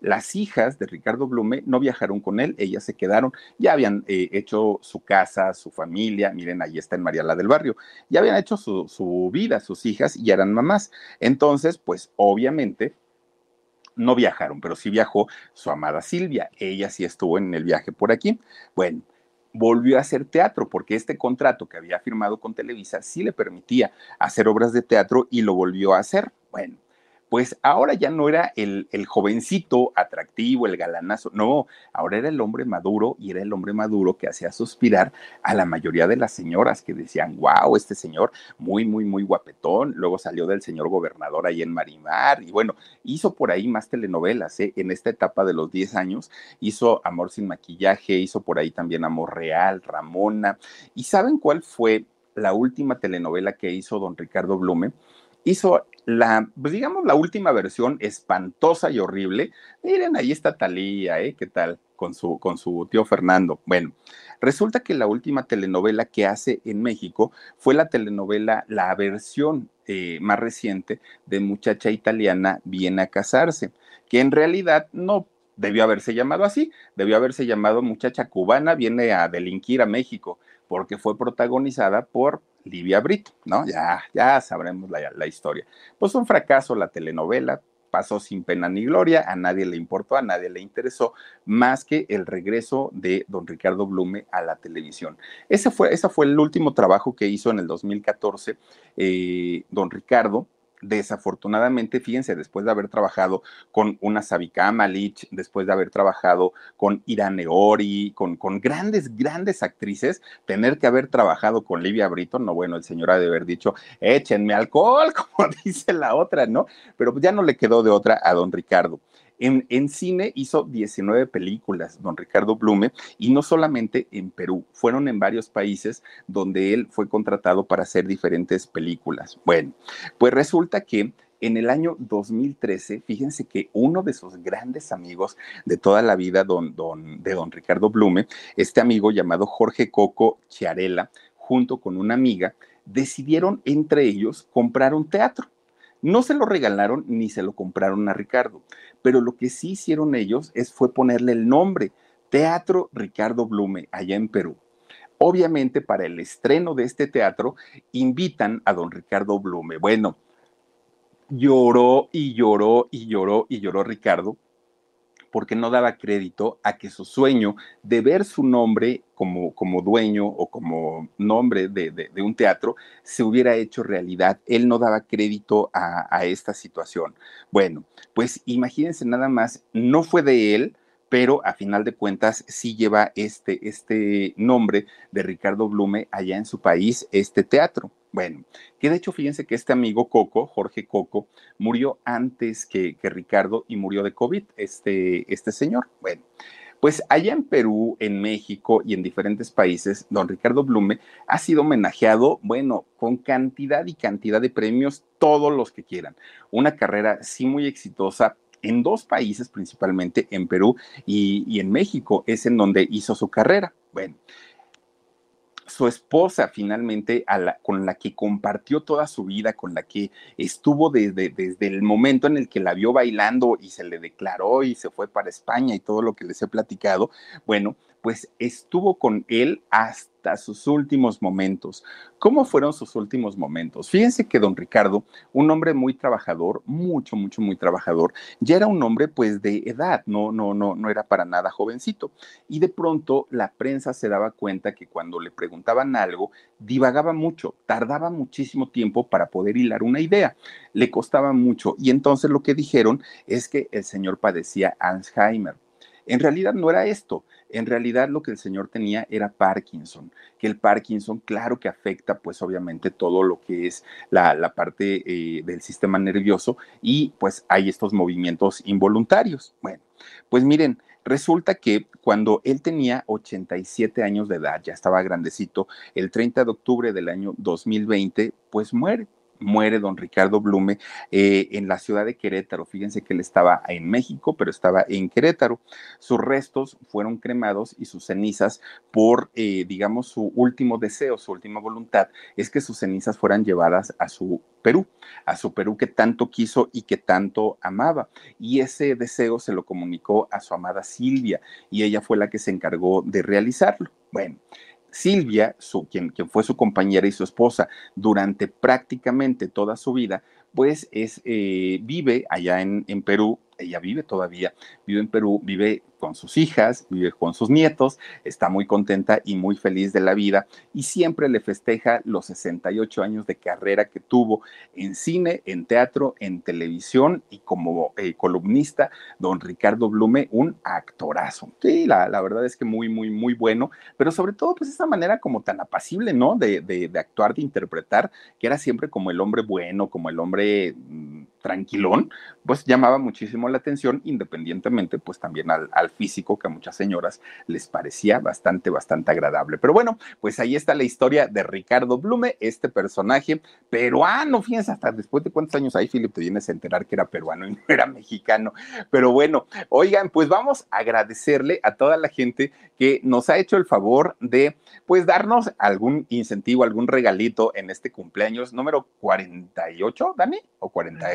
[0.00, 4.28] Las hijas de Ricardo Blume no viajaron con él, ellas se quedaron, ya habían eh,
[4.32, 7.76] hecho su casa, su familia, miren, ahí está en Mariala del Barrio,
[8.08, 10.90] ya habían hecho su, vida, sus hijas, y eran mamás.
[11.18, 12.94] Entonces, pues obviamente
[13.94, 18.12] no viajaron, pero sí viajó su amada Silvia, ella sí estuvo en el viaje por
[18.12, 18.38] aquí.
[18.74, 19.00] Bueno,
[19.54, 23.92] volvió a hacer teatro, porque este contrato que había firmado con Televisa sí le permitía
[24.18, 26.32] hacer obras de teatro y lo volvió a hacer.
[26.52, 26.76] Bueno,
[27.28, 32.64] pues ahora ya no era el, jovencito atractivo, el galanazo, no, ahora era el hombre
[32.64, 35.12] maduro y era el hombre maduro que hacía suspirar
[35.42, 39.94] a la mayoría de las señoras que decían, wow, este señor muy, muy, muy guapetón,
[39.96, 44.60] luego salió del señor gobernador ahí en Marimar y bueno, hizo por ahí más telenovelas,
[44.60, 44.72] ¿eh?
[44.76, 49.04] en esta etapa de los 10 años, hizo Amor sin maquillaje, hizo por ahí también
[49.04, 50.58] Amor Real, Ramona,
[50.94, 52.04] y ¿saben cuál fue
[52.34, 54.92] la última telenovela que hizo don Ricardo Blume?
[55.46, 59.50] hizo la, pues digamos, la última versión espantosa y horrible.
[59.82, 61.34] Miren, ahí está Talía, ¿eh?
[61.34, 61.80] ¿Qué tal?
[61.96, 63.60] Con su, con su tío Fernando.
[63.66, 63.92] Bueno,
[64.40, 70.18] resulta que la última telenovela que hace en México fue la telenovela, la versión eh,
[70.20, 73.72] más reciente de Muchacha Italiana Viene a Casarse,
[74.08, 75.26] que en realidad no
[75.56, 80.38] debió haberse llamado así, debió haberse llamado Muchacha Cubana Viene a delinquir a México,
[80.68, 83.66] porque fue protagonizada por Livia Brito, ¿no?
[83.66, 85.66] Ya, ya sabremos la, historia.
[85.98, 87.60] Pues un fracaso la telenovela,
[87.90, 91.14] pasó sin pena ni gloria, a nadie le importó, a nadie le interesó,
[91.44, 95.16] más que el regreso de don Ricardo Blume a la televisión.
[95.48, 98.58] Ese fue, fue el último trabajo que hizo en el 2014
[98.96, 100.46] eh, don Ricardo
[100.82, 107.02] desafortunadamente, fíjense, después de haber trabajado con una Sabika Malich, después de haber trabajado con
[107.06, 112.54] Irane Ori, con, con grandes, grandes actrices, tener que haber trabajado con Livia Britton, no,
[112.54, 116.66] bueno, el señor ha de haber dicho, échenme alcohol, como dice la otra, ¿no?
[116.96, 119.00] Pero ya no le quedó de otra a don Ricardo.
[119.38, 125.18] En, cine hizo 19 películas, don Ricardo Blume, y no solamente en Perú, fueron en
[125.18, 129.38] varios países donde él fue contratado para hacer diferentes películas.
[129.44, 129.72] Bueno,
[130.18, 135.76] pues resulta que en el año 2013, fíjense que uno de sus grandes amigos de
[135.76, 138.26] toda la vida don, de don Ricardo Blume,
[138.56, 142.54] este amigo llamado Jorge Coco Chiarella, junto con una amiga,
[142.86, 145.48] decidieron entre ellos comprar un teatro.
[146.02, 148.62] No se lo regalaron ni se lo compraron a Ricardo,
[149.06, 151.92] pero lo que sí hicieron ellos es fue ponerle el nombre,
[152.28, 154.56] Teatro Ricardo Blume, allá en Perú.
[155.18, 157.54] Obviamente para el estreno de este teatro
[157.92, 159.78] invitan a don Ricardo Blume.
[159.78, 160.16] Bueno,
[161.28, 164.36] lloró y lloró y lloró y lloró Ricardo
[165.30, 170.26] porque no daba crédito a que su sueño de ver su nombre como, como dueño
[170.26, 174.38] o como nombre de, un teatro se hubiera hecho realidad.
[174.46, 177.14] Él no daba crédito a, a esta situación.
[177.50, 180.76] Bueno, pues imagínense nada más, no fue de él,
[181.08, 186.46] pero a final de cuentas sí lleva este, este nombre de Ricardo Blume allá en
[186.46, 187.90] su país, este teatro.
[188.16, 188.44] Bueno,
[188.80, 193.66] que de hecho fíjense que este amigo Coco, Jorge Coco, murió antes que, que Ricardo
[193.68, 195.90] y murió de COVID, este, este señor.
[196.00, 196.22] Bueno,
[196.80, 201.60] pues allá en Perú, en México y en diferentes países, don Ricardo Blume ha sido
[201.60, 206.16] homenajeado, bueno, con cantidad y cantidad de premios, todos los que quieran.
[206.50, 212.24] Una carrera sí muy exitosa, en dos países principalmente, en Perú y, y, en México,
[212.26, 213.74] es en donde hizo su carrera.
[213.92, 214.14] Bueno,
[215.66, 217.24] su esposa finalmente
[217.62, 222.26] con la que compartió toda su vida, con la que estuvo desde, desde el momento
[222.26, 225.74] en el que la vio bailando y se le declaró y se fue para España
[225.74, 227.10] y todo lo que les he platicado,
[227.46, 231.84] bueno, pues estuvo con él hasta sus últimos momentos.
[232.18, 233.90] ¿Cómo fueron sus últimos momentos?
[233.90, 238.82] Fíjense que don Ricardo, un hombre muy trabajador, mucho, mucho, muy trabajador, ya era un
[238.82, 242.10] hombre pues de edad, no, no, no, no era para nada jovencito.
[242.48, 247.54] Y de pronto la prensa se daba cuenta que cuando le preguntaban algo, divagaba mucho,
[247.66, 250.36] tardaba muchísimo tiempo para poder hilar una idea,
[250.72, 251.76] le costaba mucho.
[251.78, 255.56] Y entonces lo que dijeron es que el señor padecía Alzheimer.
[256.06, 260.46] En realidad no era esto en realidad lo que el señor tenía era Parkinson, que
[260.46, 265.62] el Parkinson, claro que afecta pues obviamente todo lo que es la, parte eh, del
[265.62, 269.54] sistema nervioso y pues hay estos movimientos involuntarios.
[269.62, 269.80] Bueno,
[270.28, 276.10] pues miren, Resulta que cuando él tenía 87 años de edad, ya estaba grandecito, el
[276.10, 279.06] 30 de octubre del año 2020, pues muere
[279.40, 280.78] muere don Ricardo Blume
[281.10, 282.64] eh, en la ciudad de Querétaro.
[282.64, 285.60] Fíjense que él estaba en México, pero estaba en Querétaro.
[285.98, 288.60] Sus restos fueron cremados y sus cenizas
[288.90, 293.94] por, eh, digamos, su último deseo, su última voluntad, es que sus cenizas fueran llevadas
[293.98, 294.84] a su Perú,
[295.24, 298.08] a su Perú que tanto quiso y que tanto amaba.
[298.38, 302.40] Y ese deseo se lo comunicó a su amada Silvia y ella fue la que
[302.40, 303.90] se encargó de realizarlo.
[304.10, 304.38] Bueno,
[304.96, 310.22] Silvia, su, quien, fue su compañera y su esposa durante prácticamente toda su vida,
[310.54, 314.54] pues es, eh, vive allá en Perú, ella vive todavía,
[314.86, 319.36] vive en Perú, vive con sus hijas, vive con sus nietos, está muy contenta y
[319.36, 324.00] muy feliz de la vida y siempre le festeja los 68 años de carrera que
[324.00, 324.42] tuvo
[324.74, 331.50] en cine, en teatro, en televisión y como eh, columnista, don Ricardo Blume, un actorazo.
[331.60, 334.86] Sí, la, la, verdad es que muy, muy, muy bueno, pero sobre todo pues esa
[334.86, 336.36] manera como tan apacible, ¿no?
[336.36, 340.18] De, de, de actuar, de interpretar, que era siempre como el hombre bueno, como el
[340.18, 340.74] hombre...
[340.76, 342.10] Mm, tranquilón,
[342.44, 347.68] pues llamaba muchísimo la atención, independientemente pues también al, físico que a muchas señoras les
[347.68, 349.56] parecía bastante, bastante agradable.
[349.58, 353.40] Pero bueno, pues ahí está la historia de Ricardo Blume, este personaje
[353.70, 357.06] peruano, fíjense, hasta después de cuántos años ahí, Philip, te vienes a enterar que era
[357.06, 358.52] peruano y no era mexicano.
[358.90, 363.56] Pero bueno, oigan, pues vamos a agradecerle a toda la gente que nos ha hecho
[363.56, 370.38] el favor de pues darnos algún incentivo, algún regalito en este cumpleaños número 48, Dani,
[370.58, 371.06] o 40.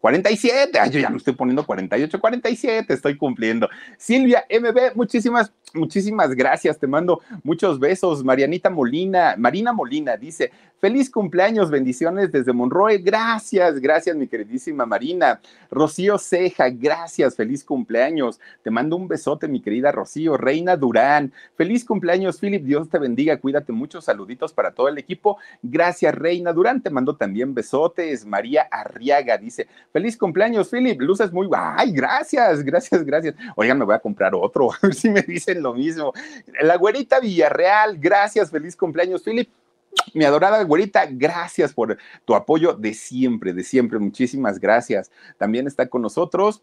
[0.00, 3.68] 47, Ay, yo ya me estoy poniendo 48, 47, estoy cumpliendo.
[3.96, 8.24] Silvia MB, muchísimas, muchísimas gracias, te mando muchos besos.
[8.24, 15.40] Marianita Molina, Marina Molina dice, feliz cumpleaños, bendiciones desde Monroe, gracias, gracias mi queridísima Marina.
[15.70, 18.40] Rocío Ceja, gracias, feliz cumpleaños.
[18.62, 20.36] Te mando un besote, mi querida Rocío.
[20.36, 25.38] Reina Durán, feliz cumpleaños, Philip, Dios te bendiga, cuídate mucho, saluditos para todo el equipo.
[25.62, 28.24] Gracias, Reina Durán, te mando también besotes.
[28.26, 31.00] María Arriaga dice, Feliz cumpleaños, Philip.
[31.00, 31.48] Luces muy.
[31.56, 32.62] ¡Ay, gracias!
[32.62, 33.34] Gracias, gracias.
[33.54, 36.12] Oigan, me voy a comprar otro, a ver si me dicen lo mismo.
[36.60, 38.50] La güerita Villarreal, gracias.
[38.50, 39.48] Feliz cumpleaños, Philip.
[40.16, 43.98] Mi adorada güerita, gracias por tu apoyo de siempre, de siempre.
[43.98, 45.10] Muchísimas gracias.
[45.36, 46.62] También está con nosotros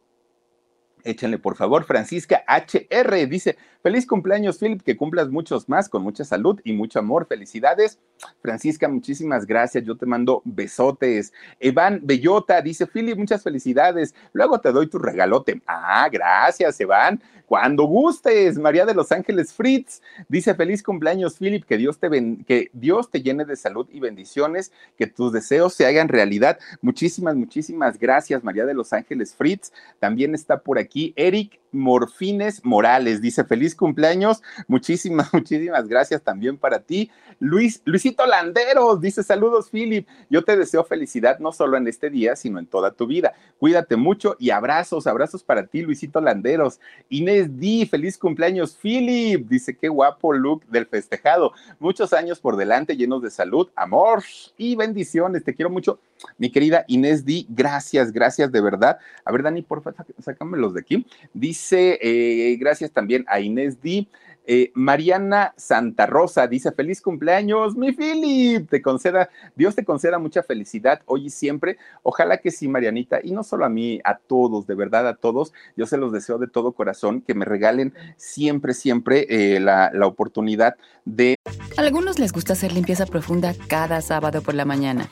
[1.03, 6.23] Échenle, por favor, Francisca HR dice, feliz cumpleaños, Philip, que cumplas muchos más, con mucha
[6.23, 7.27] salud y mucho amor.
[7.27, 7.99] Felicidades.
[8.41, 9.83] Francisca, muchísimas gracias.
[9.83, 11.33] Yo te mando besotes.
[11.59, 14.15] Evan Bellota dice, Philip, muchas felicidades.
[14.31, 15.61] Luego te doy tu regalote.
[15.67, 17.21] Ah, gracias, Evan.
[17.45, 18.57] Cuando gustes.
[18.57, 22.09] María de Los Ángeles Fritz dice, feliz cumpleaños, Philip, que Dios te,
[22.47, 26.59] que Dios te llene de salud y bendiciones, que tus deseos se hagan realidad.
[26.81, 29.71] Muchísimas, muchísimas gracias, María de Los Ángeles Fritz.
[29.99, 33.21] También está por aquí Eric Morfines Morales.
[33.21, 34.41] Dice, feliz cumpleaños.
[34.67, 37.11] Muchísimas, muchísimas gracias también para ti.
[37.39, 40.07] Luis, Luisito Landeros dice, saludos, Philip.
[40.29, 43.33] Yo te deseo felicidad no solo en este día, sino en toda tu vida.
[43.59, 46.79] Cuídate mucho y abrazos, abrazos para ti, Luisito Landeros.
[47.09, 49.47] Inés Di, feliz cumpleaños, Philip.
[49.47, 51.53] Dice, qué guapo look del festejado.
[51.79, 54.23] Muchos años por delante, llenos de salud, amor
[54.57, 55.43] y bendiciones.
[55.43, 55.99] Te quiero mucho
[56.37, 58.99] Mi querida Inés Di, gracias, gracias de verdad.
[59.25, 61.05] A ver, Dani, por favor, sácamelos de aquí.
[61.33, 64.07] Dice, eh, gracias también a Inés Di.
[64.45, 68.69] Eh, Mariana Santa Rosa dice: Feliz cumpleaños, mi Philip.
[68.69, 71.77] Te conceda, Dios te conceda mucha felicidad hoy y siempre.
[72.01, 75.53] Ojalá que sí, Marianita, y no solo a mí, a todos, de verdad, a todos.
[75.77, 80.07] Yo se los deseo de todo corazón que me regalen siempre, siempre eh, la, la
[80.07, 81.35] oportunidad de.
[81.77, 85.09] Algunos les gusta hacer limpieza profunda cada sábado por la mañana.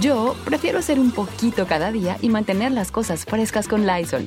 [0.00, 4.26] Yo prefiero hacer un poquito cada día y mantener las cosas frescas con Lysol.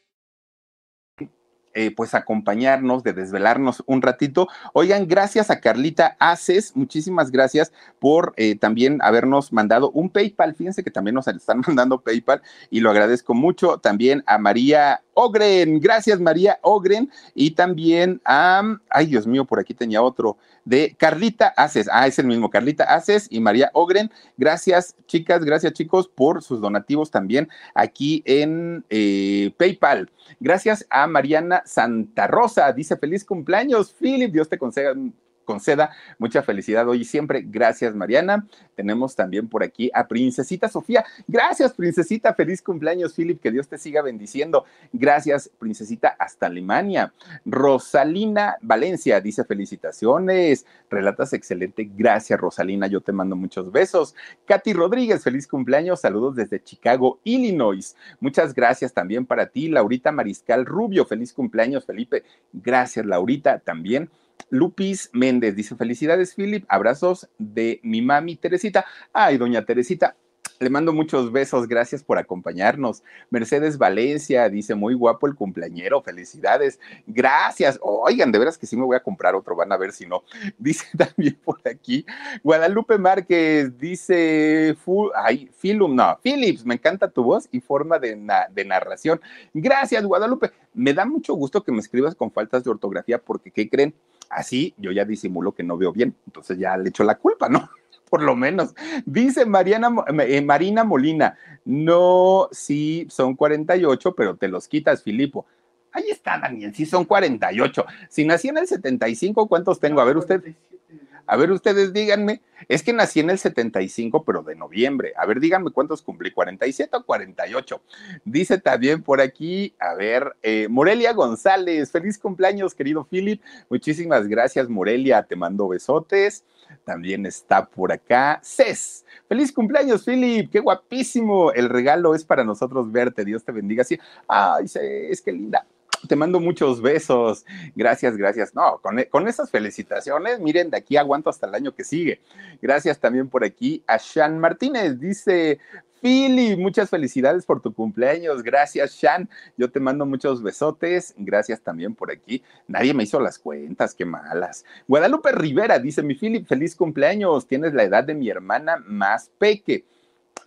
[1.73, 4.49] Eh, pues acompañarnos, de desvelarnos un ratito.
[4.73, 10.53] Oigan, gracias a Carlita Aces, muchísimas gracias por eh, también habernos mandado un PayPal.
[10.53, 13.77] Fíjense que también nos están mandando PayPal y lo agradezco mucho.
[13.77, 17.09] También a María Ogren, gracias María Ogren.
[17.33, 22.19] Y también a, ay Dios mío, por aquí tenía otro, de Carlita Aces, ah, es
[22.19, 27.49] el mismo, Carlita Aces y María Ogren, gracias chicas, gracias chicos por sus donativos también
[27.73, 30.11] aquí en eh, PayPal.
[30.39, 34.93] Gracias a Mariana Santa Rosa, dice feliz cumpleaños, Philip, Dios te conceda
[35.51, 37.43] conceda mucha felicidad hoy y siempre.
[37.45, 38.47] Gracias, Mariana.
[38.73, 41.03] Tenemos también por aquí a Princesita Sofía.
[41.27, 42.33] Gracias, Princesita.
[42.33, 43.41] Feliz cumpleaños, Philip.
[43.41, 44.63] Que Dios te siga bendiciendo.
[44.93, 47.11] Gracias, Princesita, hasta Alemania.
[47.43, 50.65] Rosalina Valencia dice felicitaciones.
[50.89, 51.89] Relatas excelente.
[51.97, 52.87] Gracias, Rosalina.
[52.87, 54.15] Yo te mando muchos besos.
[54.45, 55.99] Katy Rodríguez, feliz cumpleaños.
[55.99, 57.97] Saludos desde Chicago, Illinois.
[58.21, 61.05] Muchas gracias también para ti, Laurita Mariscal Rubio.
[61.05, 62.23] Feliz cumpleaños, Felipe.
[62.53, 64.09] Gracias, Laurita, también.
[64.49, 66.65] Lupis Méndez dice: Felicidades, Philip.
[66.67, 68.85] Abrazos de mi mami Teresita.
[69.13, 70.15] Ay, doña Teresita,
[70.61, 73.01] le mando muchos besos, gracias por acompañarnos.
[73.31, 76.79] Mercedes Valencia dice, muy guapo el cumpleañero, felicidades.
[77.07, 77.79] Gracias.
[77.81, 80.23] Oigan, de veras que sí me voy a comprar otro, van a ver si no.
[80.59, 82.05] Dice también por aquí,
[82.43, 84.77] Guadalupe Márquez dice,
[85.15, 88.15] ay, Philum, no, Philips, me encanta tu voz y forma de,
[88.51, 89.19] de narración.
[89.55, 90.51] Gracias, Guadalupe.
[90.75, 93.95] Me da mucho gusto que me escribas con faltas de ortografía porque, ¿qué creen?
[94.31, 97.69] Así yo ya disimulo que no veo bien, entonces ya le echo la culpa, ¿no?
[98.09, 98.73] por lo menos.
[99.05, 99.89] Dice Mariana,
[100.27, 105.45] eh, Marina Molina, no, sí, son 48, pero te los quitas, Filipo.
[105.93, 107.85] Ahí está, Daniel, sí son 48.
[108.09, 110.01] Si nací en el 75, ¿cuántos tengo?
[110.01, 110.41] A ver usted.
[111.25, 115.13] A ver, ustedes díganme, es que nací en el 75, pero de noviembre.
[115.17, 117.81] A ver, díganme cuántos cumplí, 47 o 48.
[118.25, 123.41] Dice también por aquí, a ver, eh, Morelia González, feliz cumpleaños, querido Philip.
[123.69, 126.43] Muchísimas gracias, Morelia, te mando besotes.
[126.85, 129.05] También está por acá Cés.
[129.27, 130.49] Feliz cumpleaños, Philip.
[130.49, 131.51] Qué guapísimo.
[131.51, 133.25] El regalo es para nosotros verte.
[133.25, 133.83] Dios te bendiga.
[133.83, 133.99] Sí.
[134.25, 135.65] Ay, Cés, qué linda
[136.07, 137.45] te mando muchos besos.
[137.75, 138.55] Gracias, gracias.
[138.55, 142.21] No, con, con, esas felicitaciones, miren, de aquí aguanto hasta el año que sigue.
[142.61, 144.99] Gracias también por aquí a Shan Martínez.
[144.99, 145.59] Dice,
[146.01, 148.41] Philly, muchas felicidades por tu cumpleaños.
[148.41, 149.29] Gracias, Shan.
[149.55, 151.13] Yo te mando muchos besotes.
[151.17, 152.43] Gracias también por aquí.
[152.67, 154.65] Nadie me hizo las cuentas, qué malas.
[154.87, 157.47] Guadalupe Rivera dice: Mi Philip, feliz cumpleaños.
[157.47, 159.85] Tienes la edad de mi hermana más peque.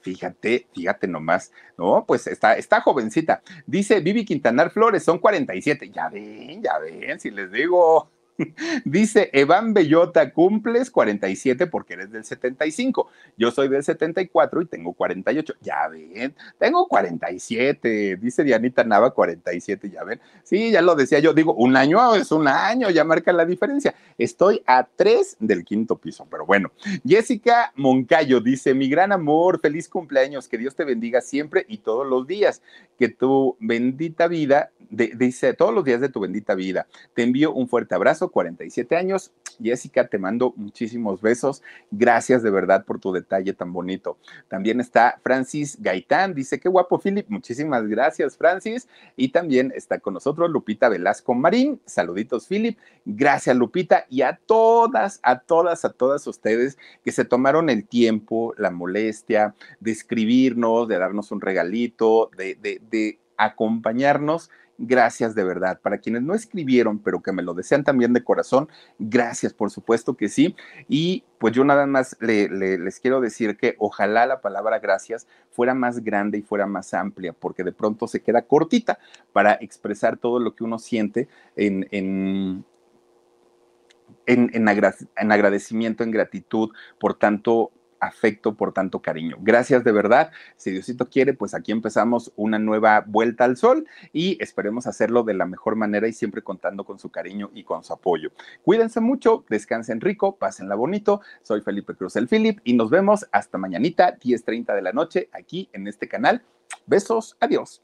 [0.03, 2.05] Fíjate, fíjate nomás, ¿no?
[2.07, 3.43] Pues está, está jovencita.
[3.67, 5.91] Dice Vivi Quintanar Flores, son 47.
[5.91, 8.11] Ya ven, ya ven, si les digo.
[8.85, 13.09] Dice Evan Bellota, cumples 47 porque eres del 75.
[13.37, 15.55] Yo soy del 74 y tengo 48.
[15.61, 18.17] Ya ven, tengo 47.
[18.21, 19.91] Dice Dianita Nava, 47.
[19.91, 20.21] Ya ven.
[20.43, 21.33] Sí, ya lo decía yo.
[21.33, 23.95] Digo, un año es un año, ya marca la diferencia.
[24.19, 26.73] Estoy a tres del quinto piso, pero bueno.
[27.07, 30.49] Jessica Moncayo dice: Mi gran amor, feliz cumpleaños.
[30.49, 32.63] Que Dios te bendiga siempre y todos los días.
[32.99, 36.87] Que tu bendita vida, dice, todos los días de tu bendita vida.
[37.15, 39.33] Te envío un fuerte abrazo 47 años.
[39.63, 41.63] Jessica, te mando muchísimos besos.
[41.91, 44.19] Gracias de verdad por tu detalle tan bonito.
[44.49, 47.29] También está Francis Gaitán, dice, qué guapo, Philip.
[47.29, 48.89] Muchísimas gracias, Francis.
[49.17, 51.81] Y también está con nosotros Lupita Velasco Marín.
[51.85, 52.79] Saluditos, Philip.
[53.05, 54.07] Gracias, Lupita.
[54.09, 59.55] Y a todas, a todas, a todas ustedes que se tomaron el tiempo, la molestia
[59.81, 65.81] de escribirnos, de darnos un regalito, de, acompañarnos gracias de verdad.
[65.81, 68.69] Para quienes no escribieron, pero que me lo desean también de corazón,
[68.99, 70.55] gracias, por supuesto que sí.
[70.89, 76.03] Y pues yo nada más les quiero decir que ojalá la palabra gracias fuera más
[76.03, 78.99] grande y fuera más amplia, porque de pronto se queda cortita
[79.33, 82.65] para expresar todo lo que uno siente en, en,
[84.27, 87.71] en, en agradecimiento, en gratitud por tanto
[88.05, 89.37] afecto, por tanto cariño.
[89.41, 90.31] Gracias de verdad.
[90.57, 95.35] Si Diosito quiere, pues aquí empezamos una nueva vuelta al sol y esperemos hacerlo de
[95.35, 98.31] la mejor manera y siempre contando con su cariño y con su apoyo.
[98.63, 101.21] Cuídense mucho, descansen rico, pásenla bonito.
[101.43, 105.69] Soy Felipe Cruz el Philip y nos vemos hasta mañanita, 10:30 de la noche, aquí
[105.73, 106.43] en este canal.
[106.87, 107.84] Besos, adiós.